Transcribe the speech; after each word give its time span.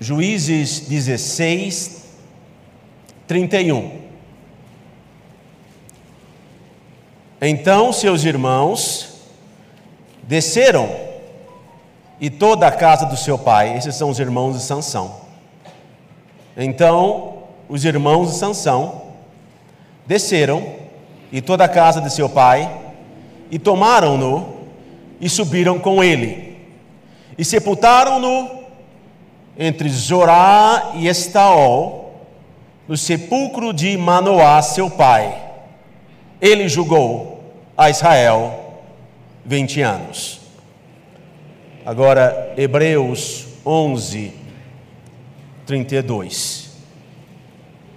Juízes 0.00 0.80
16, 0.80 2.04
31. 3.26 4.08
Então 7.40 7.92
seus 7.92 8.24
irmãos 8.24 9.22
desceram 10.22 10.88
e 12.20 12.30
toda 12.30 12.66
a 12.66 12.72
casa 12.72 13.06
do 13.06 13.16
seu 13.16 13.38
pai, 13.38 13.76
esses 13.76 13.94
são 13.94 14.10
os 14.10 14.18
irmãos 14.18 14.54
de 14.54 14.62
Sansão. 14.62 15.20
Então 16.56 17.44
os 17.68 17.84
irmãos 17.84 18.32
de 18.32 18.38
Sansão 18.38 19.02
desceram 20.06 20.76
e 21.30 21.40
toda 21.40 21.64
a 21.64 21.68
casa 21.68 22.00
de 22.00 22.12
seu 22.12 22.28
pai 22.28 22.70
e 23.50 23.58
tomaram-no 23.58 24.58
e 25.20 25.28
subiram 25.28 25.78
com 25.78 26.02
ele 26.02 26.56
e 27.36 27.44
sepultaram-no 27.44 28.57
entre 29.58 29.88
Zorá 29.88 30.92
e 30.94 31.08
Estaol 31.08 32.14
no 32.86 32.96
sepulcro 32.96 33.72
de 33.72 33.96
Manoá 33.96 34.62
seu 34.62 34.88
pai. 34.88 35.36
Ele 36.40 36.68
julgou 36.68 37.42
a 37.76 37.90
Israel 37.90 38.80
20 39.44 39.80
anos. 39.82 40.40
Agora 41.84 42.54
Hebreus 42.56 43.46
11 43.66 44.32
32. 45.66 46.70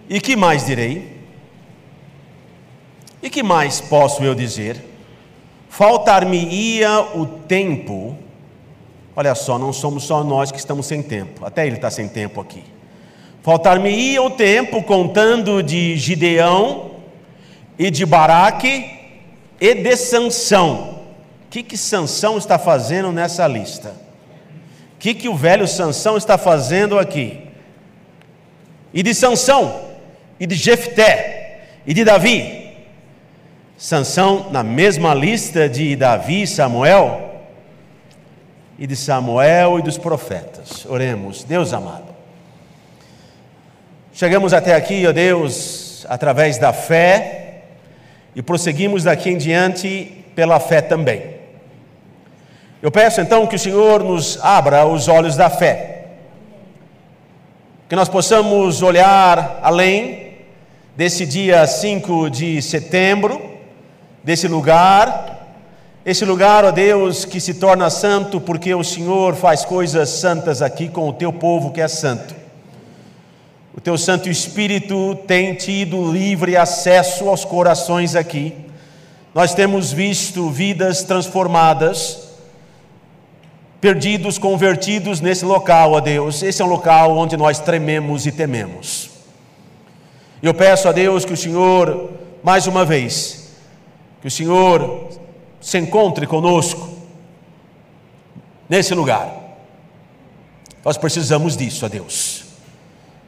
E 0.09 0.19
que 0.19 0.35
mais 0.35 0.65
direi? 0.65 1.21
E 3.23 3.29
que 3.29 3.41
mais 3.41 3.79
posso 3.79 4.23
eu 4.23 4.35
dizer? 4.35 4.83
Faltar-me-ia 5.69 6.99
o 7.15 7.25
tempo. 7.25 8.17
Olha 9.15 9.35
só, 9.35 9.57
não 9.57 9.73
somos 9.73 10.03
só 10.03 10.23
nós 10.23 10.51
que 10.51 10.57
estamos 10.57 10.85
sem 10.85 11.01
tempo, 11.01 11.45
até 11.45 11.67
ele 11.67 11.75
está 11.75 11.89
sem 11.89 12.07
tempo 12.07 12.39
aqui. 12.39 12.63
Faltar-me-ia 13.43 14.21
o 14.21 14.29
tempo 14.29 14.83
contando 14.83 15.61
de 15.61 15.97
Gideão 15.97 16.91
e 17.77 17.89
de 17.89 18.05
Baraque 18.05 18.89
e 19.59 19.73
de 19.73 19.95
Sansão. 19.97 21.01
O 21.45 21.49
que, 21.49 21.63
que 21.63 21.75
Sansão 21.77 22.37
está 22.37 22.57
fazendo 22.57 23.11
nessa 23.11 23.45
lista? 23.47 23.89
O 24.95 24.99
que, 24.99 25.13
que 25.13 25.27
o 25.27 25.35
velho 25.35 25.67
Sansão 25.67 26.15
está 26.15 26.37
fazendo 26.37 26.97
aqui? 26.97 27.39
E 28.93 29.01
de 29.01 29.13
Sansão, 29.13 29.81
e 30.39 30.45
de 30.45 30.55
Jefté, 30.55 31.63
e 31.85 31.93
de 31.93 32.03
Davi, 32.03 32.69
Sansão 33.77 34.51
na 34.51 34.63
mesma 34.63 35.13
lista 35.13 35.67
de 35.67 35.95
Davi 35.95 36.43
e 36.43 36.47
Samuel, 36.47 37.30
e 38.81 38.87
de 38.87 38.95
Samuel 38.95 39.77
e 39.77 39.83
dos 39.83 39.99
profetas. 39.99 40.87
Oremos, 40.87 41.43
Deus 41.43 41.71
amado. 41.71 42.15
Chegamos 44.11 44.55
até 44.55 44.73
aqui, 44.73 45.05
ó 45.05 45.11
Deus, 45.11 46.03
através 46.09 46.57
da 46.57 46.73
fé, 46.73 47.61
e 48.35 48.41
prosseguimos 48.41 49.03
daqui 49.03 49.29
em 49.29 49.37
diante 49.37 50.25
pela 50.33 50.59
fé 50.59 50.81
também. 50.81 51.35
Eu 52.81 52.89
peço 52.89 53.21
então 53.21 53.45
que 53.45 53.55
o 53.55 53.59
Senhor 53.59 54.03
nos 54.03 54.43
abra 54.43 54.83
os 54.83 55.07
olhos 55.07 55.35
da 55.35 55.47
fé, 55.47 56.07
que 57.87 57.95
nós 57.95 58.09
possamos 58.09 58.81
olhar 58.81 59.59
além 59.61 60.37
desse 60.97 61.23
dia 61.23 61.67
5 61.67 62.31
de 62.31 62.59
setembro, 62.63 63.59
desse 64.23 64.47
lugar, 64.47 65.40
esse 66.03 66.25
lugar, 66.25 66.65
ó 66.65 66.71
Deus, 66.71 67.25
que 67.25 67.39
se 67.39 67.53
torna 67.53 67.87
santo 67.91 68.41
porque 68.41 68.73
o 68.73 68.83
Senhor 68.83 69.35
faz 69.35 69.63
coisas 69.63 70.09
santas 70.09 70.59
aqui 70.59 70.89
com 70.89 71.07
o 71.07 71.13
teu 71.13 71.31
povo 71.31 71.71
que 71.71 71.79
é 71.79 71.87
santo. 71.87 72.33
O 73.71 73.79
teu 73.79 73.95
Santo 73.99 74.27
Espírito 74.27 75.15
tem 75.27 75.53
tido 75.53 76.11
livre 76.11 76.57
acesso 76.57 77.29
aos 77.29 77.45
corações 77.45 78.15
aqui. 78.15 78.55
Nós 79.33 79.53
temos 79.53 79.93
visto 79.93 80.49
vidas 80.49 81.03
transformadas, 81.03 82.29
perdidos, 83.79 84.39
convertidos 84.39 85.21
nesse 85.21 85.45
local, 85.45 85.93
ó 85.93 85.99
Deus. 85.99 86.41
Esse 86.41 86.63
é 86.63 86.65
um 86.65 86.67
local 86.67 87.15
onde 87.15 87.37
nós 87.37 87.59
trememos 87.59 88.25
e 88.25 88.31
tememos. 88.31 89.11
Eu 90.41 90.53
peço 90.55 90.89
a 90.89 90.91
Deus 90.91 91.23
que 91.23 91.33
o 91.33 91.37
Senhor, 91.37 92.09
mais 92.43 92.65
uma 92.65 92.83
vez, 92.83 93.51
que 94.19 94.27
o 94.27 94.31
Senhor 94.31 95.20
se 95.61 95.77
encontre 95.77 96.25
conosco 96.25 96.89
nesse 98.67 98.93
lugar. 98.95 99.31
Nós 100.83 100.97
precisamos 100.97 101.55
disso, 101.55 101.85
a 101.85 101.87
Deus. 101.87 102.43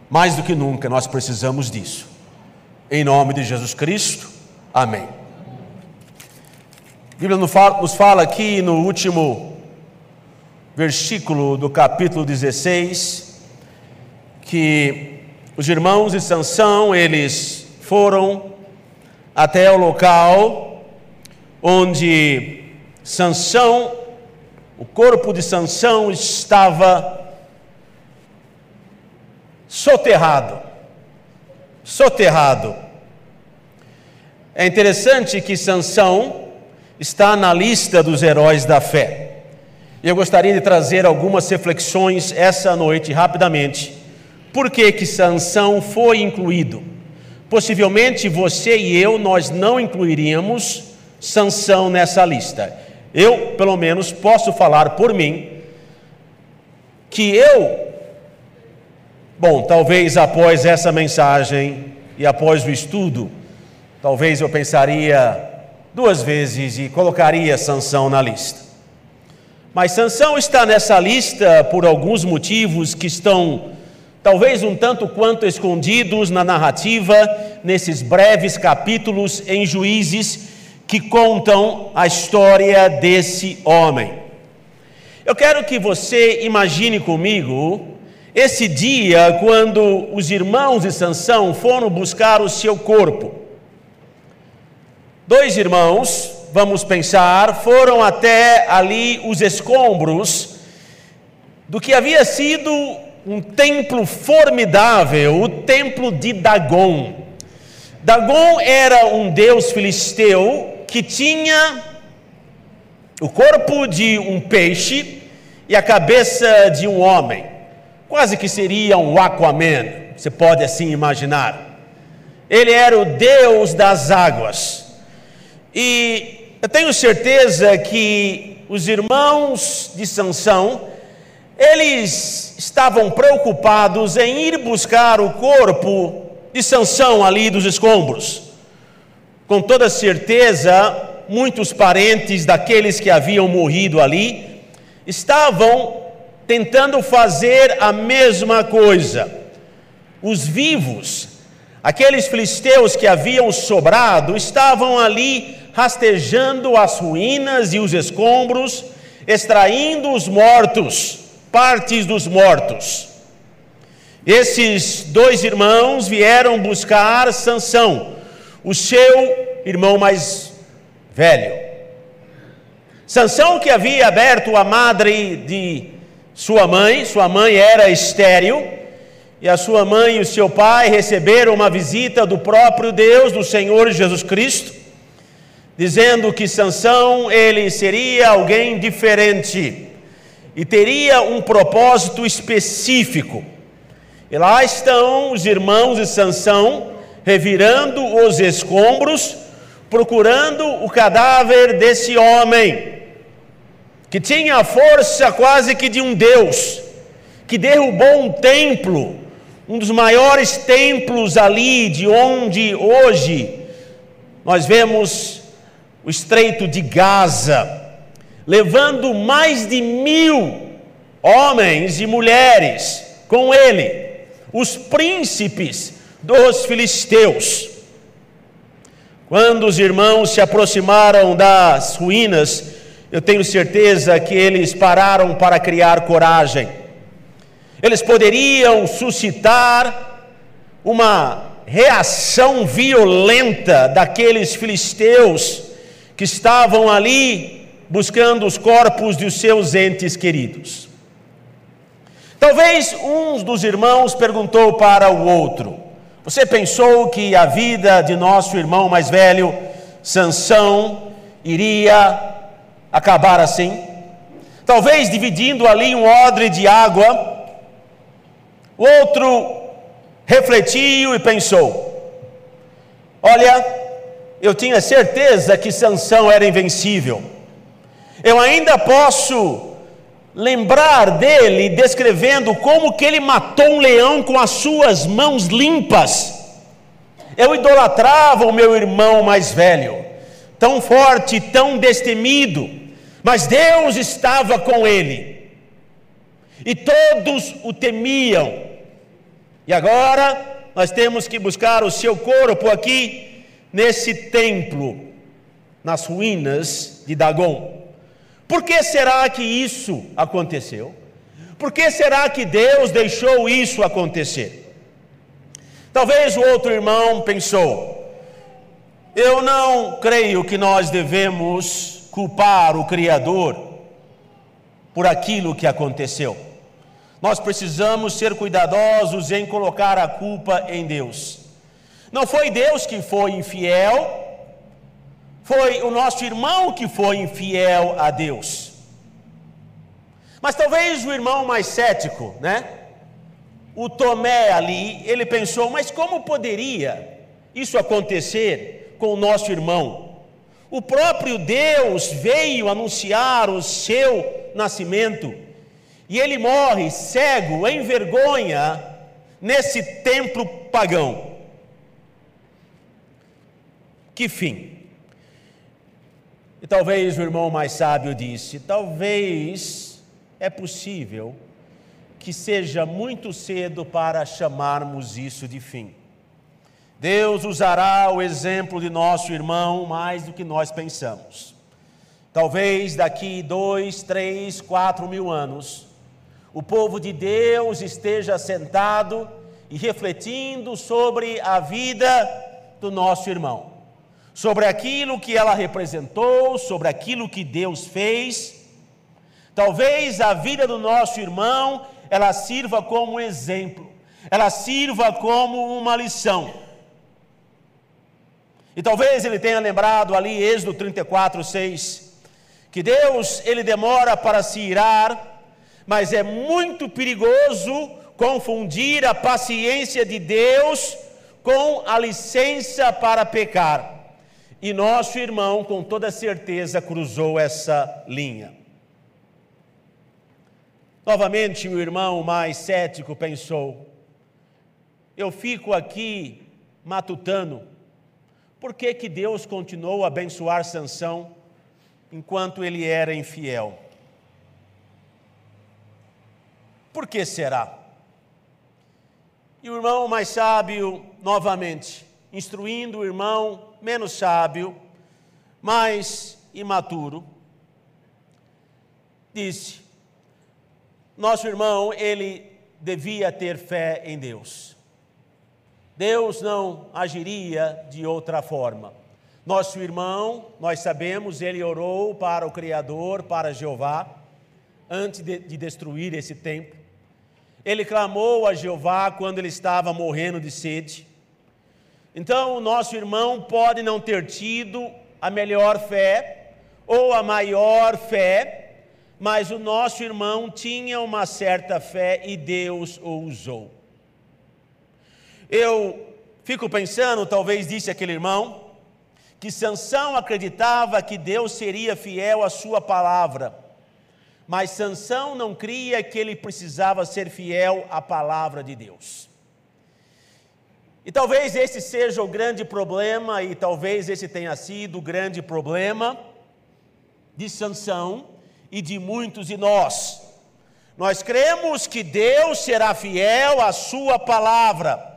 Mais 0.09 0.35
do 0.35 0.43
que 0.43 0.55
nunca 0.55 0.89
nós 0.89 1.05
precisamos 1.05 1.69
disso. 1.69 2.07
Em 2.89 3.03
nome 3.03 3.33
de 3.33 3.43
Jesus 3.43 3.73
Cristo. 3.73 4.27
Amém. 4.73 5.07
A 7.11 7.19
Bíblia 7.19 7.37
nos 7.37 7.93
fala, 7.93 8.23
aqui 8.23 8.61
no 8.61 8.83
último 8.83 9.55
versículo 10.75 11.55
do 11.55 11.69
capítulo 11.69 12.25
16 12.25 13.41
que 14.41 15.19
os 15.55 15.69
irmãos 15.69 16.11
de 16.11 16.19
Sansão, 16.19 16.95
eles 16.95 17.67
foram 17.81 18.53
até 19.35 19.71
o 19.71 19.77
local 19.77 20.72
onde 21.63 22.61
Sansão, 23.01 23.95
o 24.77 24.83
corpo 24.83 25.31
de 25.31 25.41
Sansão 25.41 26.11
estava 26.11 27.21
soterrado. 29.65 30.59
Soterrado. 31.85 32.75
É 34.53 34.65
interessante 34.65 35.39
que 35.39 35.55
Sansão 35.55 36.49
está 36.99 37.35
na 37.37 37.53
lista 37.53 38.03
dos 38.03 38.21
heróis 38.21 38.65
da 38.65 38.81
fé. 38.81 39.29
Eu 40.03 40.15
gostaria 40.15 40.53
de 40.53 40.59
trazer 40.59 41.05
algumas 41.05 41.49
reflexões 41.49 42.33
essa 42.33 42.75
noite 42.75 43.13
rapidamente. 43.13 43.97
Por 44.51 44.69
que 44.69 44.91
que 44.91 45.05
Sansão 45.05 45.81
foi 45.81 46.19
incluído? 46.19 46.83
Possivelmente 47.49 48.27
você 48.27 48.77
e 48.77 48.97
eu 49.01 49.17
nós 49.17 49.49
não 49.49 49.79
incluiríamos 49.79 50.92
Sansão 51.23 51.89
nessa 51.89 52.25
lista. 52.25 52.77
Eu, 53.13 53.53
pelo 53.55 53.77
menos, 53.77 54.11
posso 54.11 54.51
falar 54.51 54.89
por 54.89 55.13
mim 55.13 55.61
que 57.09 57.33
eu, 57.33 57.93
bom, 59.39 59.61
talvez 59.61 60.17
após 60.17 60.65
essa 60.65 60.91
mensagem 60.91 61.93
e 62.17 62.25
após 62.25 62.65
o 62.65 62.69
estudo, 62.69 63.31
talvez 64.01 64.41
eu 64.41 64.49
pensaria 64.49 65.49
duas 65.93 66.21
vezes 66.21 66.77
e 66.77 66.89
colocaria 66.89 67.57
Sansão 67.57 68.09
na 68.09 68.21
lista. 68.21 68.59
Mas 69.73 69.93
Sansão 69.93 70.37
está 70.37 70.65
nessa 70.65 70.99
lista 70.99 71.63
por 71.63 71.85
alguns 71.85 72.25
motivos 72.25 72.93
que 72.93 73.07
estão 73.07 73.71
talvez 74.21 74.61
um 74.61 74.75
tanto 74.75 75.07
quanto 75.07 75.45
escondidos 75.45 76.29
na 76.29 76.43
narrativa 76.43 77.15
nesses 77.63 78.01
breves 78.01 78.57
capítulos 78.57 79.41
em 79.47 79.65
Juízes 79.65 80.51
que 80.93 80.99
contam 80.99 81.89
a 81.95 82.05
história 82.05 82.87
desse 82.87 83.57
homem. 83.65 84.13
Eu 85.25 85.33
quero 85.33 85.63
que 85.63 85.79
você 85.79 86.43
imagine 86.43 86.99
comigo 86.99 87.97
esse 88.35 88.67
dia 88.67 89.39
quando 89.39 90.13
os 90.13 90.29
irmãos 90.29 90.83
de 90.83 90.91
Sansão 90.91 91.51
foram 91.51 91.89
buscar 91.89 92.43
o 92.43 92.47
seu 92.47 92.77
corpo. 92.77 93.33
Dois 95.25 95.57
irmãos, 95.57 96.31
vamos 96.53 96.83
pensar, 96.83 97.63
foram 97.63 98.03
até 98.03 98.67
ali 98.69 99.19
os 99.25 99.41
escombros 99.41 100.57
do 101.67 101.81
que 101.81 101.91
havia 101.91 102.23
sido 102.23 102.71
um 103.25 103.41
templo 103.41 104.05
formidável, 104.05 105.41
o 105.41 105.49
templo 105.49 106.11
de 106.11 106.33
Dagon. 106.33 107.15
Dagon 108.03 108.59
era 108.61 109.07
um 109.07 109.31
deus 109.31 109.71
filisteu 109.71 110.72
que 110.93 111.01
tinha 111.01 111.83
o 113.19 113.27
corpo 113.27 113.87
de 113.87 114.19
um 114.19 114.39
peixe 114.39 115.23
e 115.67 115.75
a 115.75 115.81
cabeça 115.81 116.69
de 116.69 116.87
um 116.87 116.99
homem. 116.99 117.45
Quase 118.07 118.37
que 118.37 118.47
seria 118.47 118.95
um 118.95 119.19
Aquaman, 119.19 119.85
você 120.15 120.29
pode 120.29 120.63
assim 120.63 120.91
imaginar. 120.91 121.79
Ele 122.47 122.71
era 122.71 122.95
o 122.95 123.05
Deus 123.05 123.73
das 123.73 124.11
águas. 124.11 124.85
E 125.73 126.57
eu 126.61 126.69
tenho 126.69 126.93
certeza 126.93 127.75
que 127.75 128.63
os 128.69 128.87
irmãos 128.87 129.93
de 129.95 130.05
Sansão, 130.05 130.89
eles 131.57 132.53
estavam 132.59 133.09
preocupados 133.09 134.15
em 134.15 134.43
ir 134.43 134.59
buscar 134.59 135.19
o 135.19 135.31
corpo 135.31 136.21
de 136.53 136.61
Sansão 136.61 137.25
ali 137.25 137.49
dos 137.49 137.65
escombros. 137.65 138.52
Com 139.47 139.61
toda 139.61 139.89
certeza, 139.89 141.09
muitos 141.27 141.73
parentes 141.73 142.45
daqueles 142.45 142.99
que 142.99 143.09
haviam 143.09 143.47
morrido 143.47 143.99
ali 143.99 144.61
estavam 145.05 146.01
tentando 146.47 147.01
fazer 147.01 147.77
a 147.79 147.91
mesma 147.91 148.63
coisa. 148.63 149.29
Os 150.21 150.47
vivos, 150.47 151.27
aqueles 151.83 152.27
filisteus 152.27 152.95
que 152.95 153.05
haviam 153.05 153.51
sobrado, 153.51 154.35
estavam 154.37 154.97
ali 154.97 155.57
rastejando 155.73 156.77
as 156.77 156.99
ruínas 156.99 157.73
e 157.73 157.79
os 157.79 157.93
escombros, 157.93 158.85
extraindo 159.27 160.11
os 160.11 160.27
mortos, 160.27 161.19
partes 161.51 162.05
dos 162.05 162.27
mortos. 162.27 163.09
Esses 164.25 165.03
dois 165.07 165.43
irmãos 165.43 166.07
vieram 166.07 166.59
buscar 166.59 167.33
Sansão, 167.33 168.13
o 168.63 168.73
seu 168.73 169.61
irmão 169.65 169.97
mais 169.97 170.53
velho. 171.13 171.53
Sansão 173.05 173.59
que 173.59 173.69
havia 173.69 174.07
aberto 174.07 174.55
a 174.55 174.63
madre 174.63 175.35
de 175.35 175.89
sua 176.33 176.65
mãe, 176.67 177.05
sua 177.05 177.27
mãe 177.27 177.55
era 177.55 177.89
estéril, 177.89 178.67
e 179.41 179.49
a 179.49 179.57
sua 179.57 179.83
mãe 179.83 180.15
e 180.15 180.19
o 180.21 180.25
seu 180.25 180.49
pai 180.49 180.89
receberam 180.89 181.53
uma 181.53 181.69
visita 181.69 182.25
do 182.25 182.37
próprio 182.37 182.91
Deus, 182.93 183.31
do 183.33 183.43
Senhor 183.43 183.91
Jesus 183.91 184.23
Cristo, 184.23 184.73
dizendo 185.77 186.31
que 186.31 186.47
Sansão 186.47 187.29
ele 187.29 187.69
seria 187.69 188.29
alguém 188.29 188.79
diferente 188.79 189.89
e 190.55 190.63
teria 190.63 191.21
um 191.21 191.41
propósito 191.41 192.25
específico. 192.25 193.43
E 194.31 194.37
lá 194.37 194.63
estão 194.63 195.33
os 195.33 195.45
irmãos 195.45 195.97
de 195.97 196.07
Sansão 196.07 196.92
revirando 197.25 198.03
os 198.03 198.39
escombros, 198.39 199.37
procurando 199.89 200.65
o 200.83 200.89
cadáver 200.89 201.77
desse 201.77 202.17
homem 202.17 202.93
que 204.09 204.19
tinha 204.19 204.57
a 204.57 204.63
força 204.63 205.31
quase 205.31 205.73
que 205.73 205.89
de 205.89 205.99
um 205.99 206.13
deus, 206.13 206.79
que 207.47 207.57
derrubou 207.57 208.21
um 208.21 208.31
templo, 208.31 209.19
um 209.67 209.79
dos 209.79 209.89
maiores 209.89 210.57
templos 210.57 211.35
ali 211.35 211.89
de 211.89 212.07
onde 212.07 212.75
hoje 212.75 213.61
nós 214.45 214.67
vemos 214.67 215.41
o 216.03 216.09
Estreito 216.09 216.67
de 216.67 216.81
Gaza, 216.81 217.81
levando 218.45 219.13
mais 219.15 219.67
de 219.67 219.81
mil 219.81 220.61
homens 221.23 222.01
e 222.01 222.05
mulheres 222.05 223.03
com 223.27 223.51
ele, 223.51 224.11
os 224.51 224.75
príncipes 224.75 225.92
dos 226.23 226.65
filisteus. 226.65 227.69
Quando 229.27 229.67
os 229.67 229.77
irmãos 229.77 230.29
se 230.31 230.39
aproximaram 230.39 231.35
das 231.35 231.97
ruínas, 231.97 232.63
eu 233.11 233.21
tenho 233.21 233.43
certeza 233.43 234.19
que 234.19 234.33
eles 234.33 234.73
pararam 234.73 235.35
para 235.35 235.59
criar 235.59 236.01
coragem. 236.01 236.69
Eles 237.81 238.01
poderiam 238.01 238.87
suscitar 238.87 240.31
uma 240.83 241.51
reação 241.65 242.65
violenta 242.65 243.87
daqueles 243.87 244.55
filisteus 244.55 245.63
que 246.15 246.23
estavam 246.23 246.89
ali 246.89 247.67
buscando 247.89 248.45
os 248.45 248.57
corpos 248.57 249.17
de 249.17 249.29
seus 249.29 249.75
entes 249.75 250.15
queridos. 250.15 250.87
Talvez 252.39 252.93
um 252.93 253.43
dos 253.43 253.63
irmãos 253.63 254.15
perguntou 254.15 254.73
para 254.73 255.09
o 255.09 255.27
outro: 255.27 255.82
Você 256.23 256.45
pensou 256.45 257.09
que 257.09 257.35
a 257.35 257.45
vida 257.45 258.01
de 258.01 258.15
nosso 258.15 258.55
irmão 258.55 258.87
mais 258.87 259.09
velho, 259.09 259.53
Sansão, 260.01 261.11
iria 261.43 262.17
acabar 262.89 263.41
assim? 263.41 263.83
Talvez 264.65 265.09
dividindo 265.09 265.67
ali 265.67 265.93
um 265.93 266.07
odre 266.07 266.49
de 266.49 266.65
água. 266.65 267.45
O 268.77 268.85
outro 268.85 269.63
refletiu 270.25 271.13
e 271.13 271.19
pensou: 271.19 272.13
Olha, 273.21 273.65
eu 274.41 274.55
tinha 274.55 274.79
certeza 274.79 275.57
que 275.57 275.73
Sansão 275.73 276.31
era 276.31 276.45
invencível. 276.45 277.21
Eu 278.23 278.39
ainda 278.39 278.77
posso 278.77 279.72
lembrar 280.35 281.17
dele 281.17 281.69
descrevendo 281.69 282.55
como 282.55 282.93
que 282.93 283.05
ele 283.05 283.19
matou 283.19 283.65
um 283.65 283.79
leão 283.79 284.23
com 284.23 284.39
as 284.39 284.49
suas 284.49 285.05
mãos 285.05 285.47
limpas. 285.47 286.41
Eu 287.37 287.53
idolatrava 287.55 288.45
o 288.45 288.53
meu 288.53 288.75
irmão 288.75 289.23
mais 289.23 289.51
velho, 289.51 290.05
tão 290.59 290.81
forte, 290.81 291.39
tão 291.39 291.77
destemido, 291.77 292.69
mas 293.23 293.47
Deus 293.47 293.95
estava 293.95 294.59
com 294.59 294.85
ele. 294.85 295.51
E 296.65 296.75
todos 296.75 297.55
o 297.63 297.73
temiam. 297.73 298.63
E 299.67 299.73
agora 299.73 300.69
nós 300.75 300.91
temos 300.91 301.27
que 301.27 301.39
buscar 301.39 301.83
o 301.83 301.91
seu 301.91 302.15
corpo 302.15 302.69
aqui 302.69 303.45
nesse 303.71 304.13
templo, 304.13 305.13
nas 305.83 306.05
ruínas 306.05 307.03
de 307.05 307.15
Dagon. 307.15 307.82
Por 308.47 308.63
que 308.63 308.81
será 308.83 309.27
que 309.29 309.41
isso 309.41 310.05
aconteceu? 310.15 310.93
Por 311.57 311.71
que 311.71 311.89
será 311.91 312.29
que 312.29 312.45
Deus 312.45 312.91
deixou 312.91 313.47
isso 313.47 313.83
acontecer? 313.83 314.75
Talvez 315.93 316.35
o 316.35 316.41
outro 316.41 316.71
irmão 316.71 317.21
pensou: 317.21 317.93
eu 319.15 319.41
não 319.41 319.99
creio 319.99 320.43
que 320.43 320.57
nós 320.57 320.89
devemos 320.89 322.07
culpar 322.09 322.75
o 322.75 322.85
Criador 322.85 323.55
por 324.93 325.05
aquilo 325.05 325.55
que 325.55 325.67
aconteceu. 325.67 326.35
Nós 327.21 327.39
precisamos 327.39 328.13
ser 328.13 328.35
cuidadosos 328.35 329.31
em 329.31 329.45
colocar 329.45 329.97
a 329.97 330.07
culpa 330.07 330.65
em 330.67 330.85
Deus. 330.85 331.39
Não 332.11 332.27
foi 332.27 332.49
Deus 332.49 332.85
que 332.85 333.01
foi 333.01 333.31
infiel, 333.31 334.22
foi 335.43 335.81
o 335.81 335.91
nosso 335.91 336.23
irmão 336.23 336.71
que 336.71 336.87
foi 336.87 337.17
infiel 337.17 337.95
a 337.99 338.09
Deus. 338.09 338.73
Mas 340.41 340.55
talvez 340.55 341.05
o 341.05 341.11
irmão 341.11 341.45
mais 341.45 341.67
cético, 341.67 342.35
né? 342.41 342.65
O 343.75 343.89
Tomé 343.89 344.51
ali, 344.51 345.01
ele 345.05 345.25
pensou: 345.25 345.69
mas 345.69 345.91
como 345.91 346.23
poderia 346.23 347.19
isso 347.53 347.77
acontecer 347.77 348.95
com 348.97 349.13
o 349.13 349.17
nosso 349.17 349.51
irmão? 349.51 350.17
O 350.69 350.81
próprio 350.81 351.37
Deus 351.37 352.07
veio 352.07 352.67
anunciar 352.67 353.49
o 353.49 353.61
seu 353.61 354.51
nascimento 354.55 355.33
e 356.09 356.19
ele 356.19 356.37
morre 356.37 356.89
cego, 356.89 357.67
em 357.67 357.81
vergonha, 357.83 358.83
nesse 359.41 359.83
templo 360.01 360.45
pagão. 360.71 361.33
Que 364.13 364.29
fim? 364.29 364.72
E 366.63 366.67
talvez 366.67 367.17
o 367.17 367.21
irmão 367.21 367.51
mais 367.51 367.73
sábio 367.73 368.15
disse: 368.15 368.57
talvez 368.57 370.01
é 370.39 370.49
possível 370.49 371.35
que 372.17 372.31
seja 372.31 372.85
muito 372.85 373.33
cedo 373.33 373.83
para 373.83 374.25
chamarmos 374.25 375.17
isso 375.17 375.45
de 375.45 375.59
fim. 375.59 375.93
Deus 377.01 377.43
usará 377.43 378.09
o 378.13 378.21
exemplo 378.21 378.79
de 378.79 378.89
nosso 378.89 379.33
irmão 379.33 379.85
mais 379.85 380.23
do 380.23 380.31
que 380.31 380.45
nós 380.45 380.71
pensamos. 380.71 381.53
Talvez 382.31 382.95
daqui 382.95 383.43
dois, 383.43 384.01
três, 384.01 384.61
quatro 384.61 385.05
mil 385.09 385.29
anos, 385.29 385.87
o 386.53 386.63
povo 386.63 386.97
de 386.97 387.11
Deus 387.11 387.81
esteja 387.81 388.37
sentado 388.37 389.29
e 389.69 389.77
refletindo 389.77 390.77
sobre 390.77 391.41
a 391.41 391.59
vida 391.59 392.07
do 392.79 392.89
nosso 392.89 393.29
irmão 393.29 393.72
sobre 394.33 394.65
aquilo 394.65 395.19
que 395.19 395.37
ela 395.37 395.53
representou, 395.53 396.57
sobre 396.57 396.87
aquilo 396.87 397.29
que 397.29 397.43
Deus 397.43 397.85
fez. 397.85 398.65
Talvez 399.53 400.19
a 400.19 400.33
vida 400.33 400.65
do 400.67 400.79
nosso 400.79 401.19
irmão 401.19 401.85
ela 402.09 402.31
sirva 402.31 402.81
como 402.81 403.19
exemplo, 403.19 403.91
ela 404.29 404.49
sirva 404.49 405.11
como 405.11 405.77
uma 405.77 405.95
lição. 405.95 406.53
E 408.75 408.83
talvez 408.83 409.25
ele 409.25 409.39
tenha 409.39 409.59
lembrado 409.59 410.15
ali, 410.15 410.41
Êxodo 410.41 410.73
34, 410.75 411.43
6, 411.43 412.13
que 412.71 412.83
Deus 412.83 413.41
ele 413.45 413.63
demora 413.63 414.15
para 414.17 414.43
se 414.43 414.59
irar, 414.59 415.41
mas 415.85 416.13
é 416.13 416.23
muito 416.23 416.87
perigoso 416.89 417.91
confundir 418.15 419.05
a 419.05 419.13
paciência 419.13 420.05
de 420.05 420.19
Deus 420.19 420.97
com 421.41 421.83
a 421.85 421.99
licença 421.99 422.93
para 422.93 423.25
pecar. 423.25 424.02
E 424.63 424.71
nosso 424.71 425.19
irmão, 425.19 425.61
com 425.61 425.83
toda 425.83 426.09
certeza, 426.09 426.81
cruzou 426.81 427.37
essa 427.37 428.05
linha. 428.07 428.53
Novamente, 431.05 431.67
o 431.67 431.77
irmão 431.81 432.23
mais 432.23 432.55
cético 432.55 433.13
pensou: 433.13 433.85
eu 435.17 435.33
fico 435.33 435.73
aqui 435.73 436.43
matutando, 436.81 437.67
por 438.57 438.73
que, 438.73 438.93
que 438.93 439.09
Deus 439.09 439.45
continuou 439.45 440.05
a 440.05 440.07
abençoar 440.07 440.63
Sansão 440.63 441.35
enquanto 442.09 442.63
ele 442.63 442.85
era 442.85 443.13
infiel? 443.13 443.77
Por 446.93 447.05
que 447.05 447.25
será? 447.25 447.79
E 449.61 449.69
o 449.69 449.75
irmão 449.75 450.07
mais 450.07 450.29
sábio, 450.29 451.05
novamente, 451.21 452.05
instruindo 452.31 452.99
o 452.99 453.05
irmão 453.05 453.72
menos 453.83 454.13
sábio, 454.13 454.75
mais 455.61 456.37
imaturo, 456.53 457.23
disse: 459.33 459.81
Nosso 461.17 461.47
irmão, 461.47 461.93
ele 461.93 462.49
devia 462.79 463.31
ter 463.31 463.57
fé 463.57 464.01
em 464.05 464.17
Deus. 464.17 464.75
Deus 465.95 466.41
não 466.41 466.87
agiria 466.93 467.85
de 467.91 468.05
outra 468.05 468.41
forma. 468.41 468.93
Nosso 469.45 469.79
irmão, 469.79 470.47
nós 470.59 470.79
sabemos, 470.79 471.41
ele 471.41 471.61
orou 471.61 472.15
para 472.15 472.47
o 472.47 472.51
Criador, 472.51 473.23
para 473.23 473.53
Jeová, 473.53 474.07
antes 474.89 475.19
de, 475.19 475.37
de 475.37 475.57
destruir 475.57 476.13
esse 476.13 476.33
templo. 476.33 476.79
Ele 477.65 477.83
clamou 477.83 478.47
a 478.47 478.53
Jeová 478.53 479.11
quando 479.11 479.39
ele 479.39 479.49
estava 479.49 479.93
morrendo 479.93 480.39
de 480.39 480.49
sede. 480.49 481.05
Então, 482.15 482.55
o 482.55 482.59
nosso 482.59 482.95
irmão 482.95 483.41
pode 483.41 483.81
não 483.81 483.99
ter 483.99 484.25
tido 484.27 484.91
a 485.19 485.29
melhor 485.29 485.79
fé 485.79 486.51
ou 486.85 487.13
a 487.13 487.23
maior 487.23 487.97
fé, 487.97 488.83
mas 489.19 489.49
o 489.49 489.57
nosso 489.57 490.03
irmão 490.03 490.49
tinha 490.49 490.99
uma 490.99 491.25
certa 491.25 491.79
fé 491.79 492.21
e 492.25 492.37
Deus 492.37 492.99
o 493.01 493.19
usou. 493.21 493.71
Eu 495.49 496.13
fico 496.43 496.69
pensando, 496.69 497.25
talvez 497.25 497.67
disse 497.67 497.89
aquele 497.89 498.11
irmão, 498.11 498.71
que 499.39 499.51
Sansão 499.51 500.15
acreditava 500.15 501.01
que 501.01 501.17
Deus 501.17 501.51
seria 501.53 501.95
fiel 501.95 502.43
à 502.43 502.49
sua 502.49 502.79
palavra, 502.79 503.57
mas 504.47 504.71
Sansão 504.71 505.35
não 505.35 505.55
cria 505.55 506.03
que 506.03 506.19
ele 506.19 506.35
precisava 506.35 507.05
ser 507.05 507.29
fiel 507.29 507.87
à 507.89 508.01
palavra 508.01 508.63
de 508.63 508.75
Deus. 508.75 509.29
E 511.05 511.11
talvez 511.11 511.55
esse 511.55 511.81
seja 511.81 512.23
o 512.23 512.27
grande 512.27 512.63
problema, 512.63 513.43
e 513.43 513.55
talvez 513.55 514.09
esse 514.09 514.27
tenha 514.27 514.55
sido 514.55 514.99
o 514.99 515.01
grande 515.01 515.41
problema 515.41 516.17
de 517.35 517.49
Sansão, 517.49 518.33
e 518.71 518.81
de 518.81 518.97
muitos 518.97 519.47
de 519.47 519.55
nós. 519.55 520.21
Nós 520.97 521.21
cremos 521.21 521.85
que 521.85 522.01
Deus 522.01 522.59
será 522.59 522.95
fiel 522.95 523.61
à 523.61 523.71
Sua 523.71 524.17
palavra. 524.17 525.11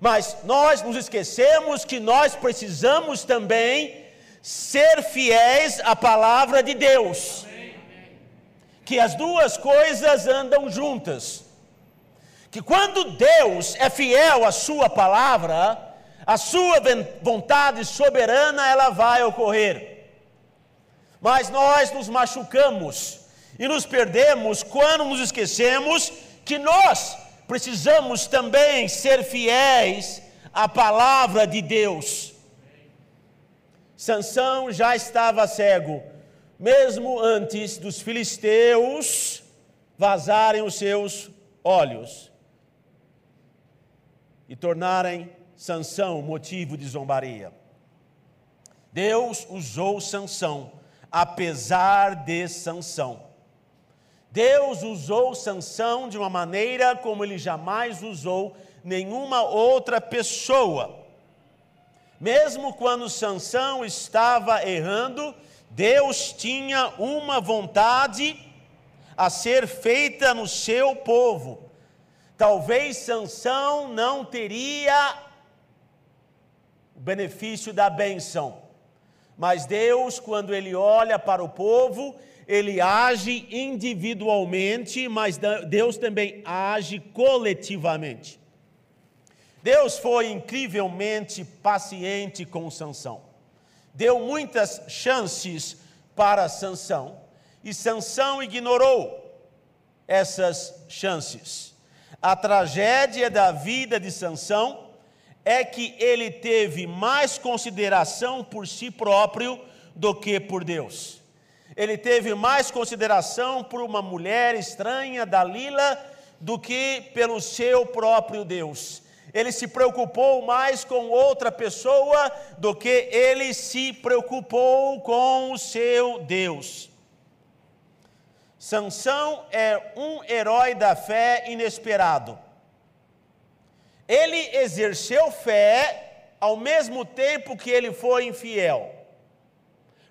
Mas 0.00 0.38
nós 0.44 0.82
nos 0.82 0.96
esquecemos 0.96 1.84
que 1.84 2.00
nós 2.00 2.34
precisamos 2.34 3.24
também 3.24 4.06
ser 4.40 5.02
fiéis 5.02 5.80
à 5.80 5.94
palavra 5.94 6.62
de 6.62 6.74
Deus. 6.74 7.46
Que 8.84 8.98
as 8.98 9.14
duas 9.14 9.56
coisas 9.56 10.26
andam 10.26 10.70
juntas. 10.70 11.44
Que 12.52 12.60
quando 12.60 13.12
Deus 13.12 13.74
é 13.76 13.88
fiel 13.88 14.44
à 14.44 14.52
Sua 14.52 14.90
palavra, 14.90 15.96
a 16.26 16.36
Sua 16.36 16.82
vontade 17.22 17.82
soberana 17.82 18.68
ela 18.68 18.90
vai 18.90 19.24
ocorrer. 19.24 20.10
Mas 21.18 21.48
nós 21.48 21.90
nos 21.92 22.10
machucamos 22.10 23.20
e 23.58 23.66
nos 23.66 23.86
perdemos 23.86 24.62
quando 24.62 25.06
nos 25.06 25.18
esquecemos 25.18 26.12
que 26.44 26.58
nós 26.58 27.16
precisamos 27.48 28.26
também 28.26 28.86
ser 28.86 29.24
fiéis 29.24 30.20
à 30.52 30.68
palavra 30.68 31.46
de 31.46 31.62
Deus. 31.62 32.34
Sansão 33.96 34.70
já 34.70 34.94
estava 34.94 35.46
cego, 35.46 36.02
mesmo 36.58 37.18
antes 37.18 37.78
dos 37.78 38.02
filisteus 38.02 39.42
vazarem 39.96 40.60
os 40.60 40.74
seus 40.74 41.30
olhos 41.64 42.31
e 44.52 44.56
tornarem 44.56 45.32
Sansão 45.56 46.20
motivo 46.20 46.76
de 46.76 46.86
zombaria. 46.86 47.50
Deus 48.92 49.46
usou 49.48 49.98
Sansão 49.98 50.72
apesar 51.10 52.16
de 52.16 52.46
Sansão. 52.48 53.22
Deus 54.30 54.82
usou 54.82 55.34
Sansão 55.34 56.06
de 56.06 56.18
uma 56.18 56.28
maneira 56.28 56.94
como 56.94 57.24
ele 57.24 57.38
jamais 57.38 58.02
usou 58.02 58.54
nenhuma 58.84 59.40
outra 59.40 60.02
pessoa. 60.02 60.98
Mesmo 62.20 62.74
quando 62.74 63.08
Sansão 63.08 63.86
estava 63.86 64.68
errando, 64.68 65.34
Deus 65.70 66.30
tinha 66.30 66.88
uma 66.98 67.40
vontade 67.40 68.38
a 69.16 69.30
ser 69.30 69.66
feita 69.66 70.34
no 70.34 70.46
seu 70.46 70.94
povo. 70.94 71.71
Talvez 72.42 72.96
Sansão 72.96 73.86
não 73.86 74.24
teria 74.24 75.16
o 76.92 76.98
benefício 76.98 77.72
da 77.72 77.88
benção, 77.88 78.62
mas 79.38 79.64
Deus, 79.64 80.18
quando 80.18 80.52
Ele 80.52 80.74
olha 80.74 81.20
para 81.20 81.44
o 81.44 81.48
povo, 81.48 82.16
Ele 82.48 82.80
age 82.80 83.46
individualmente, 83.48 85.06
mas 85.06 85.38
Deus 85.68 85.96
também 85.96 86.42
age 86.44 86.98
coletivamente. 86.98 88.40
Deus 89.62 89.96
foi 89.96 90.32
incrivelmente 90.32 91.44
paciente 91.44 92.44
com 92.44 92.68
Sansão. 92.72 93.22
Deu 93.94 94.18
muitas 94.18 94.82
chances 94.88 95.76
para 96.16 96.48
Sansão, 96.48 97.20
e 97.62 97.72
Sansão 97.72 98.42
ignorou 98.42 99.32
essas 100.08 100.84
chances. 100.88 101.71
A 102.22 102.36
tragédia 102.36 103.28
da 103.28 103.50
vida 103.50 103.98
de 103.98 104.08
Sansão 104.12 104.90
é 105.44 105.64
que 105.64 105.96
ele 105.98 106.30
teve 106.30 106.86
mais 106.86 107.36
consideração 107.36 108.44
por 108.44 108.68
si 108.68 108.92
próprio 108.92 109.60
do 109.92 110.14
que 110.14 110.38
por 110.38 110.62
Deus. 110.62 111.20
Ele 111.76 111.98
teve 111.98 112.32
mais 112.32 112.70
consideração 112.70 113.64
por 113.64 113.82
uma 113.82 114.00
mulher 114.00 114.54
estranha, 114.54 115.26
Dalila, 115.26 115.98
do 116.38 116.60
que 116.60 117.10
pelo 117.12 117.40
seu 117.40 117.84
próprio 117.86 118.44
Deus. 118.44 119.02
Ele 119.34 119.50
se 119.50 119.66
preocupou 119.66 120.42
mais 120.42 120.84
com 120.84 121.08
outra 121.08 121.50
pessoa 121.50 122.30
do 122.56 122.72
que 122.72 123.08
ele 123.10 123.52
se 123.52 123.92
preocupou 123.94 125.00
com 125.00 125.50
o 125.50 125.58
seu 125.58 126.20
Deus. 126.20 126.91
Sansão 128.62 129.44
é 129.50 129.90
um 129.96 130.22
herói 130.22 130.72
da 130.72 130.94
fé 130.94 131.46
inesperado. 131.48 132.38
Ele 134.06 134.38
exerceu 134.56 135.32
fé 135.32 136.36
ao 136.38 136.56
mesmo 136.56 137.04
tempo 137.04 137.56
que 137.56 137.68
ele 137.68 137.92
foi 137.92 138.26
infiel. 138.26 138.94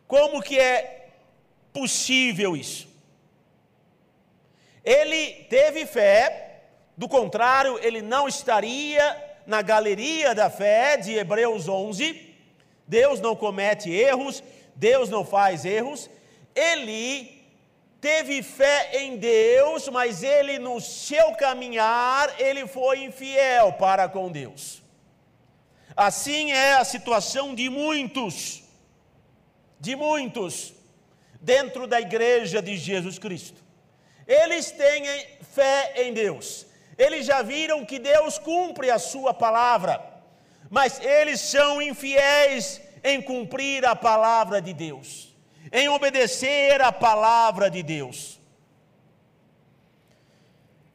Como 0.06 0.42
que 0.42 0.60
é 0.60 1.12
possível 1.72 2.58
isso? 2.58 2.90
Ele 4.84 5.46
teve 5.50 5.86
fé, 5.86 6.64
do 6.98 7.08
contrário, 7.08 7.80
ele 7.82 8.02
não 8.02 8.28
estaria 8.28 9.18
na 9.48 9.62
galeria 9.62 10.36
da 10.36 10.50
fé 10.50 10.98
de 10.98 11.14
Hebreus 11.14 11.70
11. 11.70 12.36
Deus 12.86 13.22
não 13.22 13.34
comete 13.34 13.90
erros, 13.90 14.44
Deus 14.76 15.08
não 15.08 15.24
faz 15.24 15.64
erros. 15.64 16.10
Ele 16.54 17.41
teve 18.02 18.42
fé 18.42 18.98
em 18.98 19.16
Deus, 19.16 19.88
mas 19.88 20.24
ele 20.24 20.58
no 20.58 20.82
seu 20.82 21.34
caminhar, 21.34 22.34
ele 22.42 22.66
foi 22.68 23.04
infiel 23.04 23.74
para 23.74 24.10
com 24.10 24.32
Deus. 24.32 24.82
Assim 25.96 26.52
é 26.52 26.74
a 26.74 26.84
situação 26.84 27.54
de 27.54 27.70
muitos, 27.70 28.64
de 29.80 29.96
muitos, 29.96 30.74
dentro 31.40 31.86
da 31.86 32.02
igreja 32.02 32.60
de 32.60 32.76
Jesus 32.76 33.20
Cristo. 33.20 33.62
Eles 34.28 34.72
têm 34.72 35.04
fé 35.54 35.94
em 35.98 36.12
Deus, 36.12 36.66
eles 36.98 37.26
já 37.26 37.44
viram 37.44 37.86
que 37.86 38.00
Deus 38.00 38.40
cumpre 38.40 38.90
a 38.90 38.98
sua 38.98 39.32
palavra, 39.32 40.04
mas 40.72 41.00
eles 41.00 41.40
são 41.40 41.80
infiéis 41.80 42.82
em 43.04 43.22
cumprir 43.22 43.86
a 43.86 43.96
palavra 43.96 44.60
de 44.60 44.74
Deus 44.74 45.31
em 45.72 45.90
obedecer 45.90 46.82
a 46.82 46.92
palavra 46.92 47.70
de 47.70 47.84
Deus. 47.84 48.40